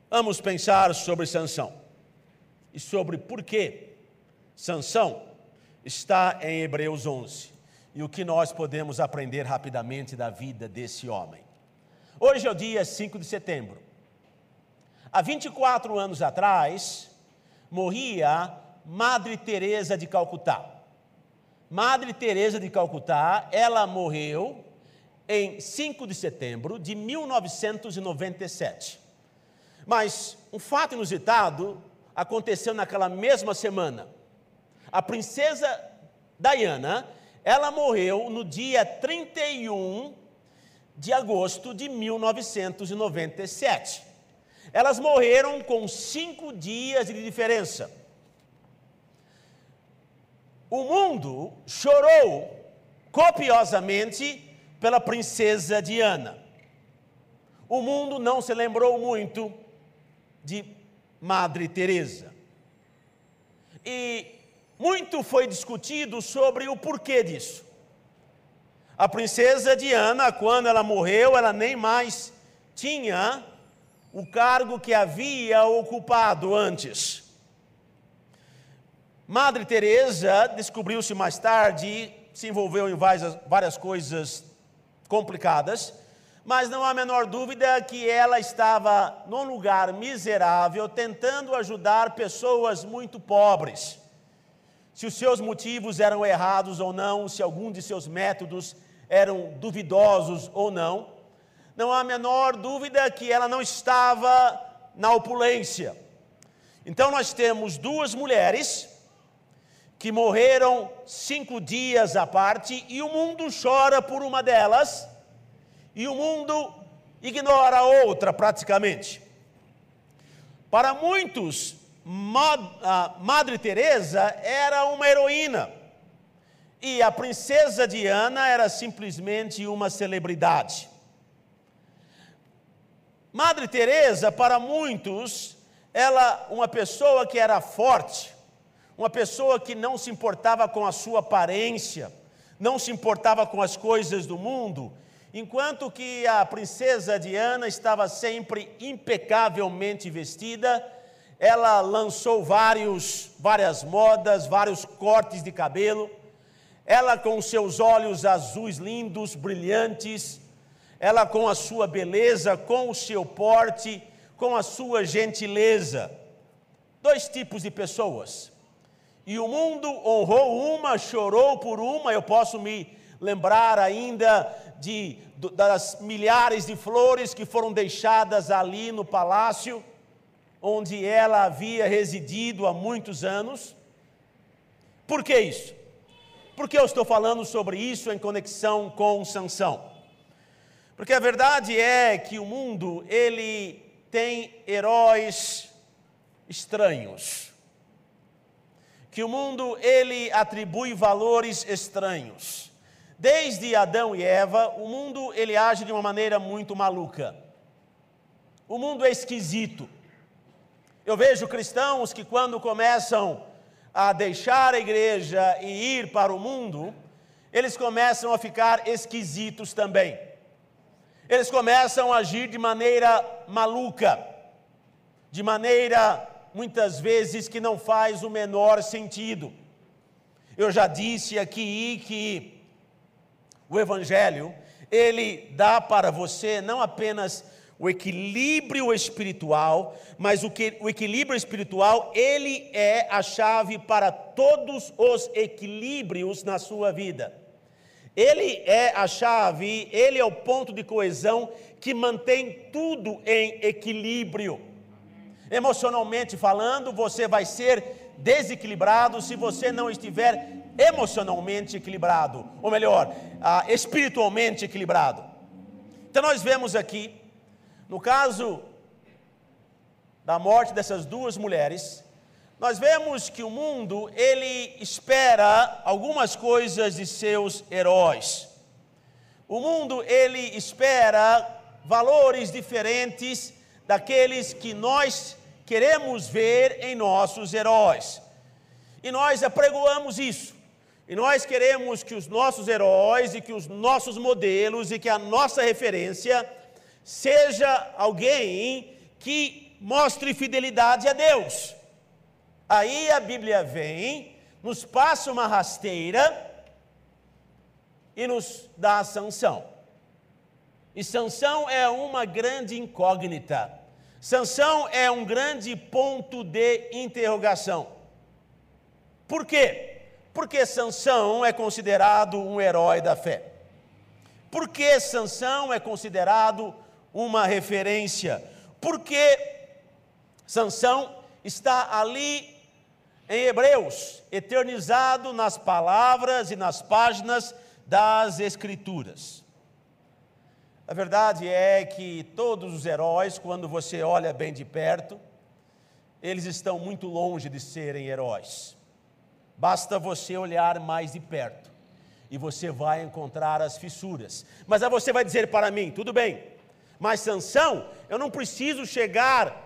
Vamos 0.09 0.41
pensar 0.41 0.95
sobre 0.95 1.27
Sansão 1.27 1.73
e 2.73 2.81
sobre 2.81 3.19
por 3.19 3.43
que 3.43 3.97
Sansão 4.55 5.23
está 5.85 6.39
em 6.43 6.63
Hebreus 6.63 7.07
11 7.07 7.53
e 7.95 8.03
o 8.03 8.09
que 8.09 8.25
nós 8.25 8.53
podemos 8.53 9.01
aprender 9.01 9.43
rapidamente 9.43 10.17
da 10.17 10.31
vida 10.31 10.69
desse 10.69 11.09
homem. 11.09 11.43
Hoje 12.19 12.47
é 12.47 12.51
o 12.51 12.55
dia 12.55 12.85
5 12.85 13.19
de 13.19 13.25
setembro. 13.25 13.79
Há 15.13 15.23
24 15.23 15.99
anos 15.99 16.23
atrás, 16.23 17.11
morria 17.71 18.53
Madre 18.85 19.37
Teresa 19.37 19.97
de 19.97 20.07
Calcutá. 20.07 20.75
Madre 21.69 22.13
Teresa 22.13 22.61
de 22.61 22.71
Calcutá, 22.71 23.49
ela 23.51 23.85
morreu 23.89 24.65
em 25.29 25.59
5 25.59 26.07
de 26.07 26.15
setembro 26.15 26.79
de 26.79 26.95
1997. 26.95 29.01
Mas 29.85 30.39
um 30.53 30.61
fato 30.61 30.95
inusitado 30.95 31.83
aconteceu 32.15 32.73
naquela 32.73 33.09
mesma 33.09 33.53
semana. 33.53 34.07
A 34.93 35.03
princesa 35.03 35.67
Diana, 36.39 37.05
ela 37.45 37.73
morreu 37.73 38.31
no 38.31 38.45
dia 38.45 38.87
31 38.87 40.15
de 40.97 41.13
agosto 41.13 41.75
de 41.75 41.89
1997. 41.89 44.05
Elas 44.73 45.01
morreram 45.01 45.61
com 45.63 45.89
cinco 45.89 46.53
dias 46.53 47.07
de 47.07 47.25
diferença. 47.25 47.91
O 50.69 50.83
mundo 50.83 51.53
chorou 51.67 52.57
copiosamente 53.13 54.43
pela 54.81 55.01
princesa 55.01 55.81
Diana. 55.81 56.39
O 57.69 57.81
mundo 57.81 58.19
não 58.19 58.41
se 58.41 58.53
lembrou 58.53 58.99
muito 58.99 59.53
de 60.45 60.65
Madre 61.21 61.69
Teresa. 61.69 62.33
E 63.85 64.27
muito 64.79 65.23
foi 65.23 65.47
discutido 65.47 66.21
sobre 66.21 66.69
o 66.69 66.77
porquê 66.77 67.23
disso. 67.23 67.65
A 68.99 69.09
princesa 69.09 69.77
Diana, 69.77 70.33
quando 70.33 70.67
ela 70.67 70.83
morreu, 70.83 71.37
ela 71.37 71.53
nem 71.53 71.77
mais 71.77 72.33
tinha 72.75 73.45
o 74.13 74.27
cargo 74.27 74.81
que 74.81 74.95
havia 74.95 75.65
ocupado 75.65 76.55
antes. 76.55 77.25
Madre 79.28 79.64
Teresa 79.64 80.47
descobriu-se 80.47 81.12
mais 81.12 81.37
tarde, 81.37 82.14
se 82.33 82.47
envolveu 82.47 82.88
em 82.88 82.95
várias, 82.95 83.37
várias 83.49 83.76
coisas 83.76 84.45
complicadas, 85.09 85.92
mas 86.45 86.71
não 86.71 86.85
há 86.85 86.90
a 86.90 86.95
menor 86.95 87.26
dúvida 87.26 87.80
que 87.80 88.09
ela 88.09 88.38
estava 88.38 89.25
num 89.26 89.42
lugar 89.42 89.92
miserável, 89.92 90.88
tentando 90.88 91.56
ajudar 91.56 92.14
pessoas 92.14 92.85
muito 92.85 93.18
pobres. 93.18 93.99
Se 94.95 95.06
os 95.06 95.14
seus 95.14 95.40
motivos 95.40 95.99
eram 95.99 96.25
errados 96.25 96.78
ou 96.78 96.92
não, 96.92 97.26
se 97.26 97.42
algum 97.42 97.73
de 97.73 97.83
seus 97.83 98.06
métodos 98.06 98.76
eram 99.09 99.54
duvidosos 99.54 100.49
ou 100.54 100.71
não, 100.71 101.09
não 101.75 101.92
há 101.92 101.99
a 101.99 102.04
menor 102.04 102.56
dúvida 102.56 103.11
que 103.11 103.33
ela 103.33 103.49
não 103.49 103.61
estava 103.61 104.56
na 104.95 105.12
opulência. 105.12 105.97
Então 106.87 107.11
nós 107.11 107.33
temos 107.33 107.76
duas 107.76 108.14
mulheres 108.14 108.95
que 109.99 110.12
morreram 110.12 110.91
cinco 111.07 111.61
dias 111.61 112.17
à 112.17 112.26
parte, 112.26 112.85
e 112.88 113.00
o 113.03 113.09
mundo 113.09 113.47
chora 113.62 114.03
por 114.03 114.23
uma 114.23 114.43
delas, 114.43 115.09
e 115.95 116.07
o 116.07 116.15
mundo 116.15 116.75
ignora 117.23 117.79
a 117.79 117.87
outra 118.05 118.33
praticamente. 118.33 119.23
Para 120.71 120.93
muitos, 120.93 121.76
Madre 123.19 123.59
Teresa 123.59 124.23
era 124.43 124.85
uma 124.85 125.09
heroína 125.09 125.71
e 126.81 127.03
a 127.03 127.11
princesa 127.11 127.88
Diana 127.88 128.47
era 128.47 128.69
simplesmente 128.69 129.67
uma 129.67 129.88
celebridade. 129.91 130.88
Madre 133.33 133.67
Teresa, 133.67 134.31
para 134.31 134.61
muitos, 134.61 135.57
ela 135.93 136.47
uma 136.50 136.69
pessoa 136.69 137.26
que 137.26 137.38
era 137.38 137.61
forte, 137.61 138.36
uma 138.97 139.11
pessoa 139.11 139.61
que 139.61 139.75
não 139.75 139.99
se 139.99 140.11
importava 140.11 140.67
com 140.69 140.87
a 140.87 140.93
sua 140.93 141.21
aparência, 141.21 142.11
não 142.59 142.79
se 142.79 142.91
importava 142.91 143.47
com 143.47 143.61
as 143.61 143.76
coisas 143.76 144.25
do 144.25 144.38
mundo, 144.38 144.91
enquanto 145.35 145.91
que 145.91 146.26
a 146.26 146.45
princesa 146.47 147.19
Diana 147.19 147.69
estava 147.69 148.09
sempre 148.09 148.75
impecavelmente 148.81 150.09
vestida, 150.09 150.83
ela 151.38 151.83
lançou 151.83 152.43
vários, 152.43 153.33
várias 153.38 153.85
modas, 153.85 154.47
vários 154.47 154.87
cortes 154.87 155.43
de 155.43 155.52
cabelo, 155.52 156.11
ela 156.87 157.19
com 157.19 157.43
seus 157.43 157.80
olhos 157.80 158.25
azuis 158.25 158.78
lindos, 158.78 159.35
brilhantes, 159.35 160.41
ela 160.99 161.26
com 161.26 161.47
a 161.47 161.54
sua 161.54 161.87
beleza, 161.87 162.56
com 162.56 162.89
o 162.89 162.95
seu 162.95 163.26
porte, 163.26 164.02
com 164.39 164.56
a 164.56 164.63
sua 164.63 165.04
gentileza. 165.04 166.11
Dois 167.02 167.28
tipos 167.28 167.63
de 167.63 167.71
pessoas 167.71 168.55
e 169.26 169.41
o 169.41 169.49
mundo 169.49 169.89
honrou 169.89 170.76
uma, 170.76 170.97
chorou 170.97 171.58
por 171.58 171.80
uma. 171.80 172.12
Eu 172.12 172.23
posso 172.23 172.60
me 172.60 172.97
lembrar 173.21 173.76
ainda 173.76 174.54
de, 174.78 175.19
das 175.52 176.00
milhares 176.00 176.65
de 176.65 176.76
flores 176.76 177.34
que 177.34 177.45
foram 177.45 177.73
deixadas 177.73 178.52
ali 178.52 178.93
no 178.93 179.04
palácio, 179.04 179.84
onde 180.62 181.04
ela 181.04 181.43
havia 181.43 181.89
residido 181.89 182.69
há 182.69 182.73
muitos 182.73 183.25
anos. 183.25 183.75
Por 185.08 185.25
que 185.25 185.36
isso? 185.36 185.75
Porque 186.54 186.78
eu 186.78 186.84
estou 186.84 187.04
falando 187.04 187.45
sobre 187.45 187.78
isso 187.78 188.12
em 188.12 188.19
conexão 188.19 188.91
com 188.91 189.25
Sansão. 189.25 189.91
Porque 190.97 191.12
a 191.12 191.21
verdade 191.21 191.78
é 191.78 192.17
que 192.17 192.39
o 192.39 192.47
mundo 192.47 193.04
ele 193.08 193.82
tem 194.08 194.54
heróis 194.67 195.69
estranhos 196.49 197.55
que 199.17 199.25
o 199.25 199.29
mundo 199.29 199.79
ele 199.81 200.31
atribui 200.31 200.93
valores 200.93 201.65
estranhos. 201.67 202.71
Desde 203.19 203.75
Adão 203.75 204.15
e 204.15 204.23
Eva, 204.23 204.69
o 204.76 204.87
mundo 204.87 205.33
ele 205.33 205.57
age 205.57 205.87
de 205.87 205.91
uma 205.91 206.02
maneira 206.02 206.39
muito 206.39 206.76
maluca. 206.76 207.35
O 208.69 208.76
mundo 208.76 209.07
é 209.07 209.11
esquisito. 209.11 209.89
Eu 211.07 211.17
vejo 211.17 211.49
cristãos 211.49 212.13
que 212.13 212.26
quando 212.26 212.61
começam 212.61 213.43
a 213.95 214.13
deixar 214.13 214.75
a 214.75 214.79
igreja 214.79 215.57
e 215.63 215.97
ir 215.97 216.13
para 216.13 216.31
o 216.31 216.39
mundo, 216.39 216.95
eles 217.50 217.75
começam 217.75 218.35
a 218.35 218.37
ficar 218.37 218.87
esquisitos 218.87 219.73
também. 219.73 220.21
Eles 221.26 221.50
começam 221.50 222.13
a 222.13 222.19
agir 222.19 222.49
de 222.50 222.59
maneira 222.59 223.25
maluca, 223.49 224.23
de 225.31 225.43
maneira 225.43 226.36
muitas 226.56 226.99
vezes 226.99 227.49
que 227.49 227.60
não 227.60 227.78
faz 227.78 228.23
o 228.23 228.30
menor 228.30 228.82
sentido. 228.82 229.52
Eu 230.56 230.71
já 230.71 230.86
disse 230.86 231.38
aqui 231.38 232.02
que 232.06 232.62
o 233.69 233.78
Evangelho, 233.78 234.54
ele 234.90 235.50
dá 235.50 235.82
para 235.82 236.10
você 236.10 236.62
não 236.62 236.80
apenas 236.80 237.45
o 237.78 237.90
equilíbrio 237.90 238.90
espiritual, 238.95 239.99
mas 240.16 240.45
o, 240.45 240.50
que, 240.50 240.78
o 240.80 240.88
equilíbrio 240.88 241.36
espiritual, 241.36 242.10
ele 242.14 242.71
é 242.73 243.06
a 243.10 243.21
chave 243.21 243.78
para 243.78 244.10
todos 244.10 244.95
os 244.97 245.28
equilíbrios 245.34 246.42
na 246.42 246.58
sua 246.58 246.90
vida. 246.90 247.34
Ele 248.16 248.62
é 248.64 248.95
a 248.97 249.06
chave, 249.06 249.90
ele 249.92 250.19
é 250.19 250.25
o 250.25 250.32
ponto 250.32 250.73
de 250.73 250.82
coesão 250.82 251.52
que 251.78 251.92
mantém 251.92 252.50
tudo 252.73 253.21
em 253.26 253.58
equilíbrio. 253.60 254.58
Emocionalmente 255.50 256.37
falando, 256.37 256.93
você 256.93 257.28
vai 257.28 257.45
ser 257.45 258.13
desequilibrado 258.19 259.21
se 259.23 259.37
você 259.37 259.71
não 259.71 259.91
estiver 259.91 260.65
emocionalmente 260.78 261.76
equilibrado, 261.76 262.49
ou 262.63 262.71
melhor, 262.71 263.15
ah, 263.41 263.65
espiritualmente 263.69 264.65
equilibrado. 264.65 265.25
Então 266.11 266.23
nós 266.23 266.43
vemos 266.43 266.75
aqui, 266.75 267.15
no 267.89 268.00
caso 268.00 268.63
da 270.25 270.39
morte 270.39 270.75
dessas 270.75 271.04
duas 271.04 271.37
mulheres, 271.37 272.04
nós 272.59 272.78
vemos 272.78 273.28
que 273.28 273.43
o 273.43 273.50
mundo 273.50 274.11
ele 274.15 274.76
espera 274.80 275.82
algumas 275.85 276.35
coisas 276.35 276.97
de 276.97 277.06
seus 277.06 277.63
heróis. 277.71 278.49
O 279.47 279.61
mundo 279.61 280.02
ele 280.02 280.56
espera 280.56 281.47
valores 281.85 282.50
diferentes 282.50 283.54
daqueles 283.87 284.53
que 284.53 284.75
nós 284.75 285.37
queremos 285.65 286.29
ver 286.29 286.85
em 286.85 286.95
nossos 286.95 287.55
heróis. 287.55 288.21
E 289.03 289.11
nós 289.11 289.43
apregoamos 289.43 290.19
isso. 290.19 290.55
E 291.09 291.15
nós 291.15 291.47
queremos 291.47 292.03
que 292.03 292.15
os 292.15 292.27
nossos 292.27 292.67
heróis 292.67 293.35
e 293.35 293.41
que 293.41 293.53
os 293.53 293.69
nossos 293.69 294.19
modelos 294.19 294.91
e 294.91 294.99
que 294.99 295.09
a 295.09 295.19
nossa 295.19 295.63
referência 295.63 296.49
seja 297.05 297.93
alguém 297.97 298.99
que 299.21 299.77
mostre 299.81 300.35
fidelidade 300.35 301.07
a 301.07 301.13
Deus. 301.13 301.77
Aí 302.69 303.09
a 303.13 303.21
Bíblia 303.21 303.63
vem, 303.63 304.37
nos 304.63 304.85
passa 304.85 305.31
uma 305.31 305.47
rasteira 305.47 306.65
e 308.17 308.27
nos 308.27 308.69
dá 308.77 308.99
a 308.99 309.05
sanção. 309.05 309.65
E 310.97 311.05
Sansão 311.05 311.69
é 311.69 311.87
uma 311.89 312.25
grande 312.25 312.81
incógnita. 312.81 313.75
Sansão 314.26 314.89
é 314.89 315.08
um 315.08 315.25
grande 315.25 315.76
ponto 315.76 316.43
de 316.43 316.89
interrogação. 316.91 317.86
Por 319.28 319.47
quê? 319.47 320.00
Porque 320.34 320.67
Sansão 320.67 321.45
é 321.45 321.52
considerado 321.52 322.36
um 322.36 322.60
herói 322.60 323.00
da 323.00 323.15
fé. 323.15 323.52
Por 324.50 324.69
que 324.69 324.99
Sansão 324.99 325.73
é 325.73 325.78
considerado 325.78 326.75
uma 327.15 327.47
referência? 327.47 328.43
Porque 328.80 329.39
Sansão 330.45 331.23
está 331.45 331.97
ali 331.97 332.52
em 333.28 333.45
Hebreus, 333.45 334.25
eternizado 334.32 335.32
nas 335.32 335.56
palavras 335.56 336.50
e 336.50 336.56
nas 336.56 336.82
páginas 336.82 337.54
das 337.86 338.41
Escrituras. 338.41 339.46
A 340.89 340.95
verdade 340.95 341.49
é 341.49 341.85
que 341.85 342.23
todos 342.37 342.73
os 342.73 342.87
heróis, 342.87 343.39
quando 343.39 343.69
você 343.69 344.03
olha 344.03 344.33
bem 344.33 344.53
de 344.53 344.65
perto, 344.65 345.19
eles 346.23 346.45
estão 346.45 346.79
muito 346.79 347.09
longe 347.09 347.49
de 347.49 347.59
serem 347.59 348.07
heróis. 348.07 348.77
Basta 349.57 349.99
você 349.99 350.37
olhar 350.37 350.79
mais 350.79 351.13
de 351.13 351.19
perto 351.19 351.73
e 352.31 352.39
você 352.39 352.71
vai 352.71 353.03
encontrar 353.03 353.61
as 353.61 353.77
fissuras. 353.77 354.47
Mas 354.65 354.81
aí 354.81 354.89
você 354.89 355.13
vai 355.13 355.25
dizer 355.25 355.51
para 355.51 355.73
mim, 355.73 355.91
tudo 355.91 356.13
bem, 356.13 356.45
mas 357.01 357.19
Sansão, 357.19 357.89
eu 358.09 358.17
não 358.17 358.31
preciso 358.31 358.87
chegar 358.87 359.65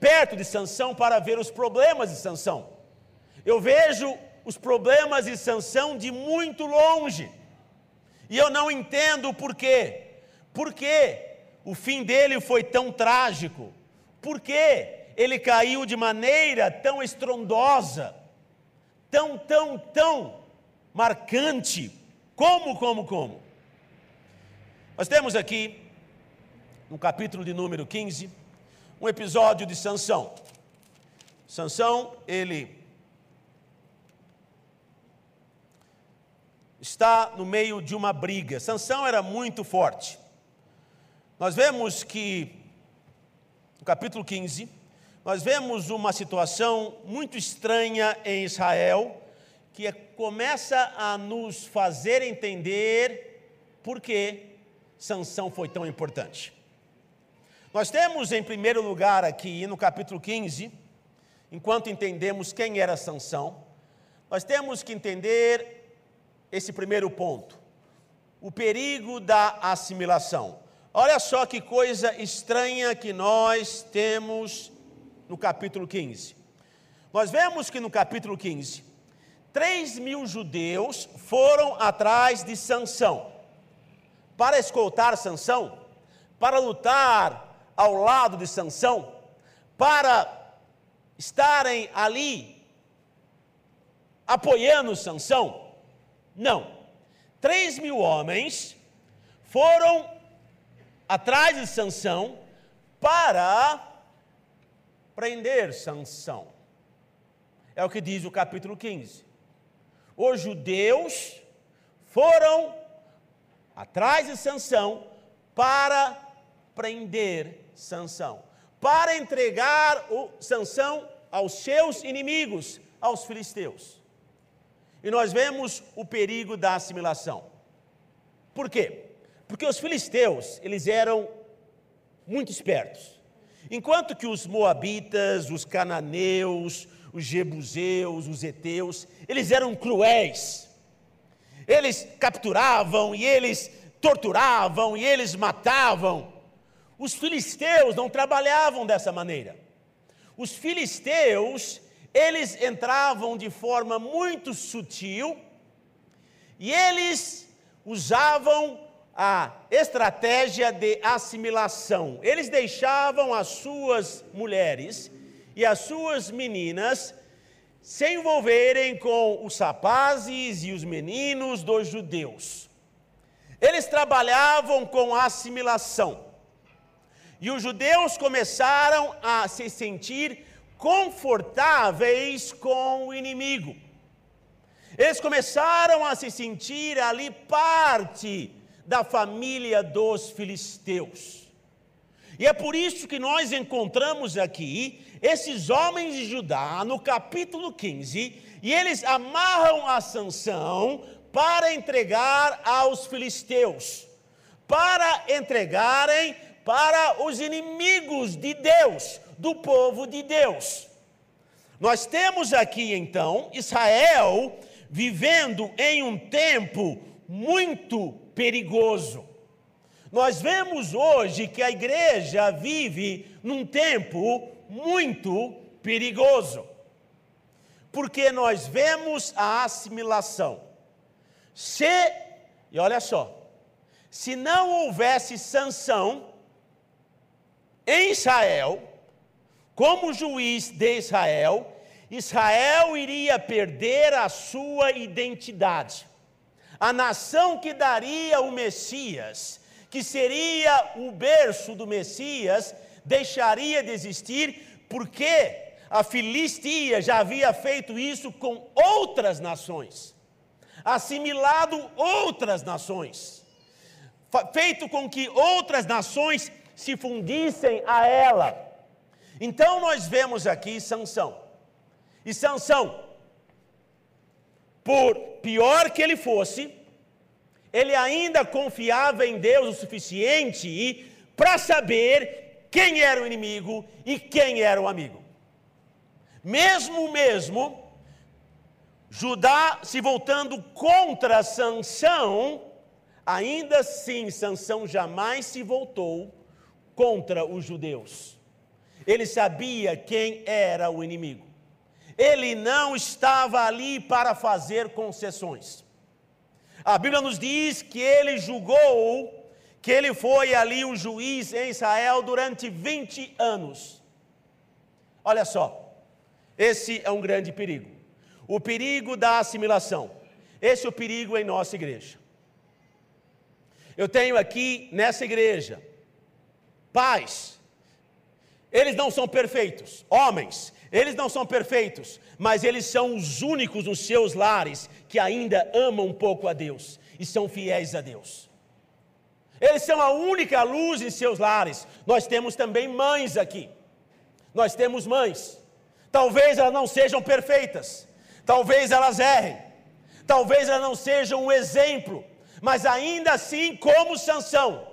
perto 0.00 0.36
de 0.36 0.44
Sansão 0.44 0.94
para 0.94 1.18
ver 1.18 1.38
os 1.38 1.50
problemas 1.50 2.08
de 2.08 2.16
Sansão. 2.16 2.68
Eu 3.44 3.60
vejo 3.60 4.16
os 4.42 4.56
problemas 4.56 5.26
de 5.26 5.36
Sansão 5.36 5.98
de 5.98 6.10
muito 6.10 6.64
longe. 6.64 7.30
E 8.30 8.38
eu 8.38 8.48
não 8.48 8.70
entendo 8.70 9.28
o 9.28 9.34
porquê. 9.34 10.03
Por 10.54 10.72
que 10.72 11.18
o 11.64 11.74
fim 11.74 12.04
dele 12.04 12.40
foi 12.40 12.62
tão 12.62 12.92
trágico? 12.92 13.72
Por 14.22 14.40
que 14.40 14.88
ele 15.16 15.38
caiu 15.38 15.84
de 15.84 15.96
maneira 15.96 16.70
tão 16.70 17.02
estrondosa, 17.02 18.14
tão, 19.10 19.36
tão, 19.36 19.76
tão 19.76 20.44
marcante? 20.94 21.92
Como, 22.36 22.78
como, 22.78 23.04
como? 23.04 23.42
Nós 24.96 25.08
temos 25.08 25.34
aqui, 25.34 25.82
no 26.88 26.96
capítulo 26.96 27.44
de 27.44 27.52
número 27.52 27.84
15, 27.84 28.30
um 29.00 29.08
episódio 29.08 29.66
de 29.66 29.74
Sansão. 29.74 30.34
Sansão, 31.48 32.16
ele 32.28 32.78
está 36.80 37.32
no 37.36 37.44
meio 37.44 37.82
de 37.82 37.96
uma 37.96 38.12
briga. 38.12 38.60
Sansão 38.60 39.04
era 39.04 39.20
muito 39.20 39.64
forte. 39.64 40.22
Nós 41.36 41.56
vemos 41.56 42.04
que, 42.04 42.54
no 43.80 43.84
capítulo 43.84 44.24
15, 44.24 44.68
nós 45.24 45.42
vemos 45.42 45.90
uma 45.90 46.12
situação 46.12 46.98
muito 47.04 47.36
estranha 47.36 48.16
em 48.24 48.44
Israel, 48.44 49.20
que 49.72 49.84
é, 49.84 49.90
começa 49.90 50.94
a 50.96 51.18
nos 51.18 51.66
fazer 51.66 52.22
entender 52.22 53.50
por 53.82 54.00
que 54.00 54.46
Sansão 54.96 55.50
foi 55.50 55.68
tão 55.68 55.84
importante. 55.84 56.52
Nós 57.72 57.90
temos 57.90 58.30
em 58.30 58.42
primeiro 58.42 58.80
lugar 58.80 59.24
aqui 59.24 59.66
no 59.66 59.76
capítulo 59.76 60.20
15, 60.20 60.70
enquanto 61.50 61.90
entendemos 61.90 62.52
quem 62.52 62.78
era 62.78 62.96
Sansão, 62.96 63.64
nós 64.30 64.44
temos 64.44 64.84
que 64.84 64.92
entender 64.92 65.98
esse 66.52 66.72
primeiro 66.72 67.10
ponto, 67.10 67.58
o 68.40 68.52
perigo 68.52 69.18
da 69.18 69.58
assimilação. 69.60 70.62
Olha 70.96 71.18
só 71.18 71.44
que 71.44 71.60
coisa 71.60 72.14
estranha 72.22 72.94
que 72.94 73.12
nós 73.12 73.82
temos 73.90 74.70
no 75.28 75.36
capítulo 75.36 75.88
15. 75.88 76.36
Nós 77.12 77.32
vemos 77.32 77.68
que 77.68 77.80
no 77.80 77.90
capítulo 77.90 78.38
15, 78.38 78.84
3 79.52 79.98
mil 79.98 80.24
judeus 80.24 81.08
foram 81.26 81.74
atrás 81.80 82.44
de 82.44 82.54
Sansão 82.56 83.32
para 84.36 84.56
escoltar 84.56 85.16
Sansão, 85.16 85.80
para 86.38 86.60
lutar 86.60 87.72
ao 87.76 87.94
lado 87.94 88.36
de 88.36 88.46
Sansão, 88.46 89.16
para 89.76 90.54
estarem 91.18 91.90
ali 91.92 92.64
apoiando 94.24 94.94
Sansão. 94.94 95.72
Não. 96.36 96.70
3 97.40 97.80
mil 97.80 97.98
homens 97.98 98.76
foram 99.42 100.13
atrás 101.08 101.56
de 101.56 101.66
Sansão 101.66 102.38
para 103.00 103.92
prender 105.14 105.72
Sansão. 105.72 106.48
É 107.76 107.84
o 107.84 107.90
que 107.90 108.00
diz 108.00 108.24
o 108.24 108.30
capítulo 108.30 108.76
15. 108.76 109.24
Os 110.16 110.40
judeus 110.40 111.40
foram 112.06 112.74
atrás 113.74 114.26
de 114.26 114.36
Sansão 114.36 115.06
para 115.54 116.16
prender 116.74 117.60
Sansão, 117.74 118.42
para 118.80 119.16
entregar 119.16 120.06
o 120.10 120.30
Sansão 120.40 121.08
aos 121.30 121.54
seus 121.54 122.02
inimigos, 122.04 122.80
aos 123.00 123.24
filisteus. 123.24 124.00
E 125.02 125.10
nós 125.10 125.32
vemos 125.32 125.82
o 125.94 126.04
perigo 126.04 126.56
da 126.56 126.76
assimilação. 126.76 127.44
Por 128.54 128.70
quê? 128.70 129.03
Porque 129.46 129.66
os 129.66 129.78
filisteus, 129.78 130.60
eles 130.62 130.86
eram 130.86 131.28
muito 132.26 132.50
espertos. 132.50 133.20
Enquanto 133.70 134.16
que 134.16 134.26
os 134.26 134.46
moabitas, 134.46 135.50
os 135.50 135.64
cananeus, 135.64 136.88
os 137.12 137.24
jebuseus, 137.24 138.26
os 138.26 138.42
heteus, 138.42 139.06
eles 139.28 139.50
eram 139.50 139.74
cruéis. 139.74 140.68
Eles 141.66 142.06
capturavam 142.18 143.14
e 143.14 143.24
eles 143.24 143.70
torturavam 144.00 144.96
e 144.96 145.04
eles 145.04 145.34
matavam. 145.34 146.32
Os 146.98 147.14
filisteus 147.14 147.94
não 147.94 148.10
trabalhavam 148.10 148.84
dessa 148.84 149.10
maneira. 149.10 149.56
Os 150.36 150.52
filisteus, 150.52 151.80
eles 152.12 152.60
entravam 152.62 153.36
de 153.36 153.48
forma 153.48 153.98
muito 153.98 154.52
sutil 154.52 155.38
e 156.58 156.72
eles 156.72 157.48
usavam 157.84 158.83
a 159.16 159.52
estratégia 159.70 160.72
de 160.72 160.98
assimilação. 161.02 162.18
Eles 162.22 162.48
deixavam 162.48 163.32
as 163.32 163.48
suas 163.48 164.24
mulheres 164.32 165.10
e 165.54 165.64
as 165.64 165.80
suas 165.80 166.30
meninas 166.30 167.14
se 167.80 168.08
envolverem 168.14 168.96
com 168.98 169.44
os 169.44 169.58
rapazes 169.58 170.64
e 170.64 170.72
os 170.72 170.82
meninos 170.82 171.62
dos 171.62 171.86
judeus. 171.86 172.68
Eles 173.60 173.86
trabalhavam 173.86 174.84
com 174.86 175.14
assimilação. 175.14 176.24
E 177.40 177.50
os 177.50 177.62
judeus 177.62 178.16
começaram 178.16 179.14
a 179.22 179.46
se 179.48 179.68
sentir 179.68 180.46
confortáveis 180.78 182.52
com 182.52 183.08
o 183.08 183.14
inimigo. 183.14 183.76
Eles 184.96 185.20
começaram 185.20 186.04
a 186.04 186.14
se 186.14 186.30
sentir 186.30 186.98
ali 186.98 187.30
parte 187.30 188.50
da 188.86 189.04
família 189.04 189.82
dos 189.82 190.30
filisteus. 190.30 191.44
E 192.38 192.46
é 192.46 192.52
por 192.52 192.74
isso 192.74 193.06
que 193.06 193.18
nós 193.18 193.52
encontramos 193.52 194.36
aqui 194.36 195.00
esses 195.22 195.70
homens 195.70 196.14
de 196.14 196.26
Judá 196.26 196.84
no 196.84 196.98
capítulo 196.98 197.72
15, 197.72 198.42
e 198.62 198.72
eles 198.72 199.04
amarram 199.04 199.86
a 199.88 200.00
Sansão 200.00 201.04
para 201.32 201.72
entregar 201.72 202.60
aos 202.64 203.06
filisteus, 203.06 204.06
para 204.66 205.24
entregarem 205.28 206.34
para 206.64 207.22
os 207.24 207.40
inimigos 207.40 208.36
de 208.36 208.54
Deus, 208.54 209.20
do 209.38 209.54
povo 209.54 210.06
de 210.06 210.22
Deus. 210.22 210.88
Nós 211.78 212.06
temos 212.06 212.52
aqui 212.52 212.94
então 212.94 213.50
Israel 213.52 214.58
vivendo 214.88 215.70
em 215.76 216.02
um 216.02 216.16
tempo 216.16 216.98
muito 217.28 218.14
perigoso. 218.34 219.24
Nós 220.10 220.40
vemos 220.40 220.94
hoje 220.94 221.48
que 221.48 221.62
a 221.62 221.70
igreja 221.70 222.50
vive 222.50 223.36
num 223.42 223.66
tempo 223.66 224.48
muito 224.68 225.52
perigoso, 225.82 226.66
porque 227.90 228.30
nós 228.30 228.66
vemos 228.66 229.32
a 229.36 229.64
assimilação. 229.64 230.62
Se, 231.52 232.12
e 232.70 232.78
olha 232.78 233.00
só, 233.00 233.36
se 234.10 234.36
não 234.36 234.70
houvesse 234.70 235.36
sanção 235.36 236.32
em 237.86 238.12
Israel, 238.12 238.82
como 239.74 240.12
juiz 240.12 240.70
de 240.70 240.98
Israel, 240.98 241.76
Israel 242.10 242.96
iria 242.96 243.38
perder 243.38 244.14
a 244.14 244.28
sua 244.28 244.92
identidade 244.92 246.06
a 246.78 246.92
nação 246.92 247.58
que 247.58 247.72
daria 247.72 248.40
o 248.40 248.50
Messias, 248.50 249.60
que 249.90 250.02
seria 250.02 250.92
o 250.96 251.12
berço 251.12 251.74
do 251.74 251.86
Messias, 251.86 252.74
deixaria 253.04 253.82
de 253.82 253.90
existir, 253.90 254.86
porque 254.88 255.74
a 255.88 256.02
Filistia 256.02 257.00
já 257.00 257.18
havia 257.18 257.52
feito 257.52 257.98
isso 257.98 258.32
com 258.32 258.68
outras 258.74 259.38
nações, 259.40 260.14
assimilado 260.84 261.90
outras 261.96 262.62
nações. 262.62 263.44
feito 264.52 264.88
com 264.88 265.08
que 265.08 265.28
outras 265.28 265.86
nações 265.86 266.50
se 266.74 266.96
fundissem 266.96 267.84
a 267.86 268.04
ela. 268.06 268.64
Então 269.40 269.80
nós 269.80 270.08
vemos 270.08 270.44
aqui 270.44 270.80
Sansão. 270.80 271.38
E 272.24 272.34
Sansão, 272.34 273.03
por 274.84 275.18
pior 275.42 275.90
que 275.90 276.02
ele 276.02 276.16
fosse, 276.16 276.72
ele 277.72 277.94
ainda 277.94 278.44
confiava 278.44 279.26
em 279.26 279.38
Deus 279.38 279.68
o 279.68 279.80
suficiente 279.80 281.10
para 281.34 281.58
saber 281.58 282.68
quem 282.70 283.00
era 283.00 283.22
o 283.22 283.26
inimigo 283.26 283.84
e 284.04 284.18
quem 284.18 284.60
era 284.60 284.80
o 284.80 284.86
amigo. 284.86 285.24
Mesmo 286.44 287.10
mesmo 287.10 287.82
Judá 289.10 289.78
se 289.84 290.00
voltando 290.00 290.60
contra 290.74 291.42
Sansão, 291.44 292.62
ainda 293.24 293.78
assim 293.78 294.28
Sansão 294.28 294.88
jamais 294.88 295.46
se 295.46 295.62
voltou 295.62 296.34
contra 296.96 297.44
os 297.44 297.64
judeus. 297.64 298.36
Ele 299.06 299.24
sabia 299.24 299.96
quem 299.96 300.42
era 300.46 300.90
o 300.90 301.02
inimigo. 301.04 301.53
Ele 302.16 302.54
não 302.54 302.94
estava 302.94 303.62
ali 303.64 303.98
para 304.00 304.34
fazer 304.34 304.90
concessões. 304.90 305.84
A 306.84 306.98
Bíblia 306.98 307.20
nos 307.20 307.38
diz 307.38 307.82
que 307.82 308.00
ele 308.00 308.38
julgou, 308.38 309.50
que 309.80 309.90
ele 309.90 310.12
foi 310.14 310.54
ali 310.54 310.84
o 310.84 310.94
juiz 310.94 311.52
em 311.52 311.70
Israel 311.70 312.22
durante 312.22 312.68
20 312.68 313.34
anos. 313.38 314.02
Olha 315.24 315.44
só, 315.44 315.94
esse 316.58 317.00
é 317.04 317.10
um 317.10 317.20
grande 317.20 317.52
perigo. 317.52 317.90
O 318.46 318.60
perigo 318.60 319.16
da 319.16 319.38
assimilação. 319.38 320.10
Esse 320.60 320.86
é 320.86 320.88
o 320.88 320.92
perigo 320.92 321.36
em 321.36 321.44
nossa 321.44 321.74
igreja. 321.74 322.18
Eu 323.96 324.08
tenho 324.08 324.36
aqui 324.36 324.88
nessa 324.92 325.24
igreja 325.24 325.82
pais, 326.92 327.60
eles 328.70 328.94
não 328.94 329.10
são 329.10 329.26
perfeitos, 329.26 330.04
homens, 330.08 330.72
eles 330.94 331.16
não 331.16 331.28
são 331.28 331.44
perfeitos, 331.44 332.20
mas 332.38 332.62
eles 332.62 332.86
são 332.86 333.16
os 333.16 333.42
únicos 333.42 333.86
nos 333.86 333.98
seus 333.98 334.32
lares 334.32 334.88
que 335.08 335.18
ainda 335.18 335.68
amam 335.74 336.06
um 336.06 336.12
pouco 336.12 336.46
a 336.46 336.52
Deus 336.52 337.00
e 337.18 337.26
são 337.26 337.48
fiéis 337.48 337.96
a 337.96 338.00
Deus. 338.00 338.48
Eles 339.60 339.82
são 339.82 340.00
a 340.00 340.12
única 340.12 340.62
luz 340.62 341.02
em 341.02 341.10
seus 341.10 341.40
lares. 341.40 341.84
Nós 342.06 342.28
temos 342.28 342.54
também 342.54 342.86
mães 342.86 343.36
aqui. 343.36 343.68
Nós 344.54 344.76
temos 344.76 345.04
mães. 345.04 345.60
Talvez 346.12 346.58
elas 346.58 346.72
não 346.72 346.86
sejam 346.86 347.20
perfeitas, 347.20 348.06
talvez 348.46 348.92
elas 348.92 349.18
errem, 349.18 349.60
talvez 350.24 350.68
elas 350.68 350.80
não 350.80 350.94
sejam 350.94 351.44
um 351.46 351.50
exemplo, 351.50 352.24
mas 352.62 352.86
ainda 352.86 353.32
assim, 353.32 353.74
como 353.74 354.16
Sansão, 354.16 354.86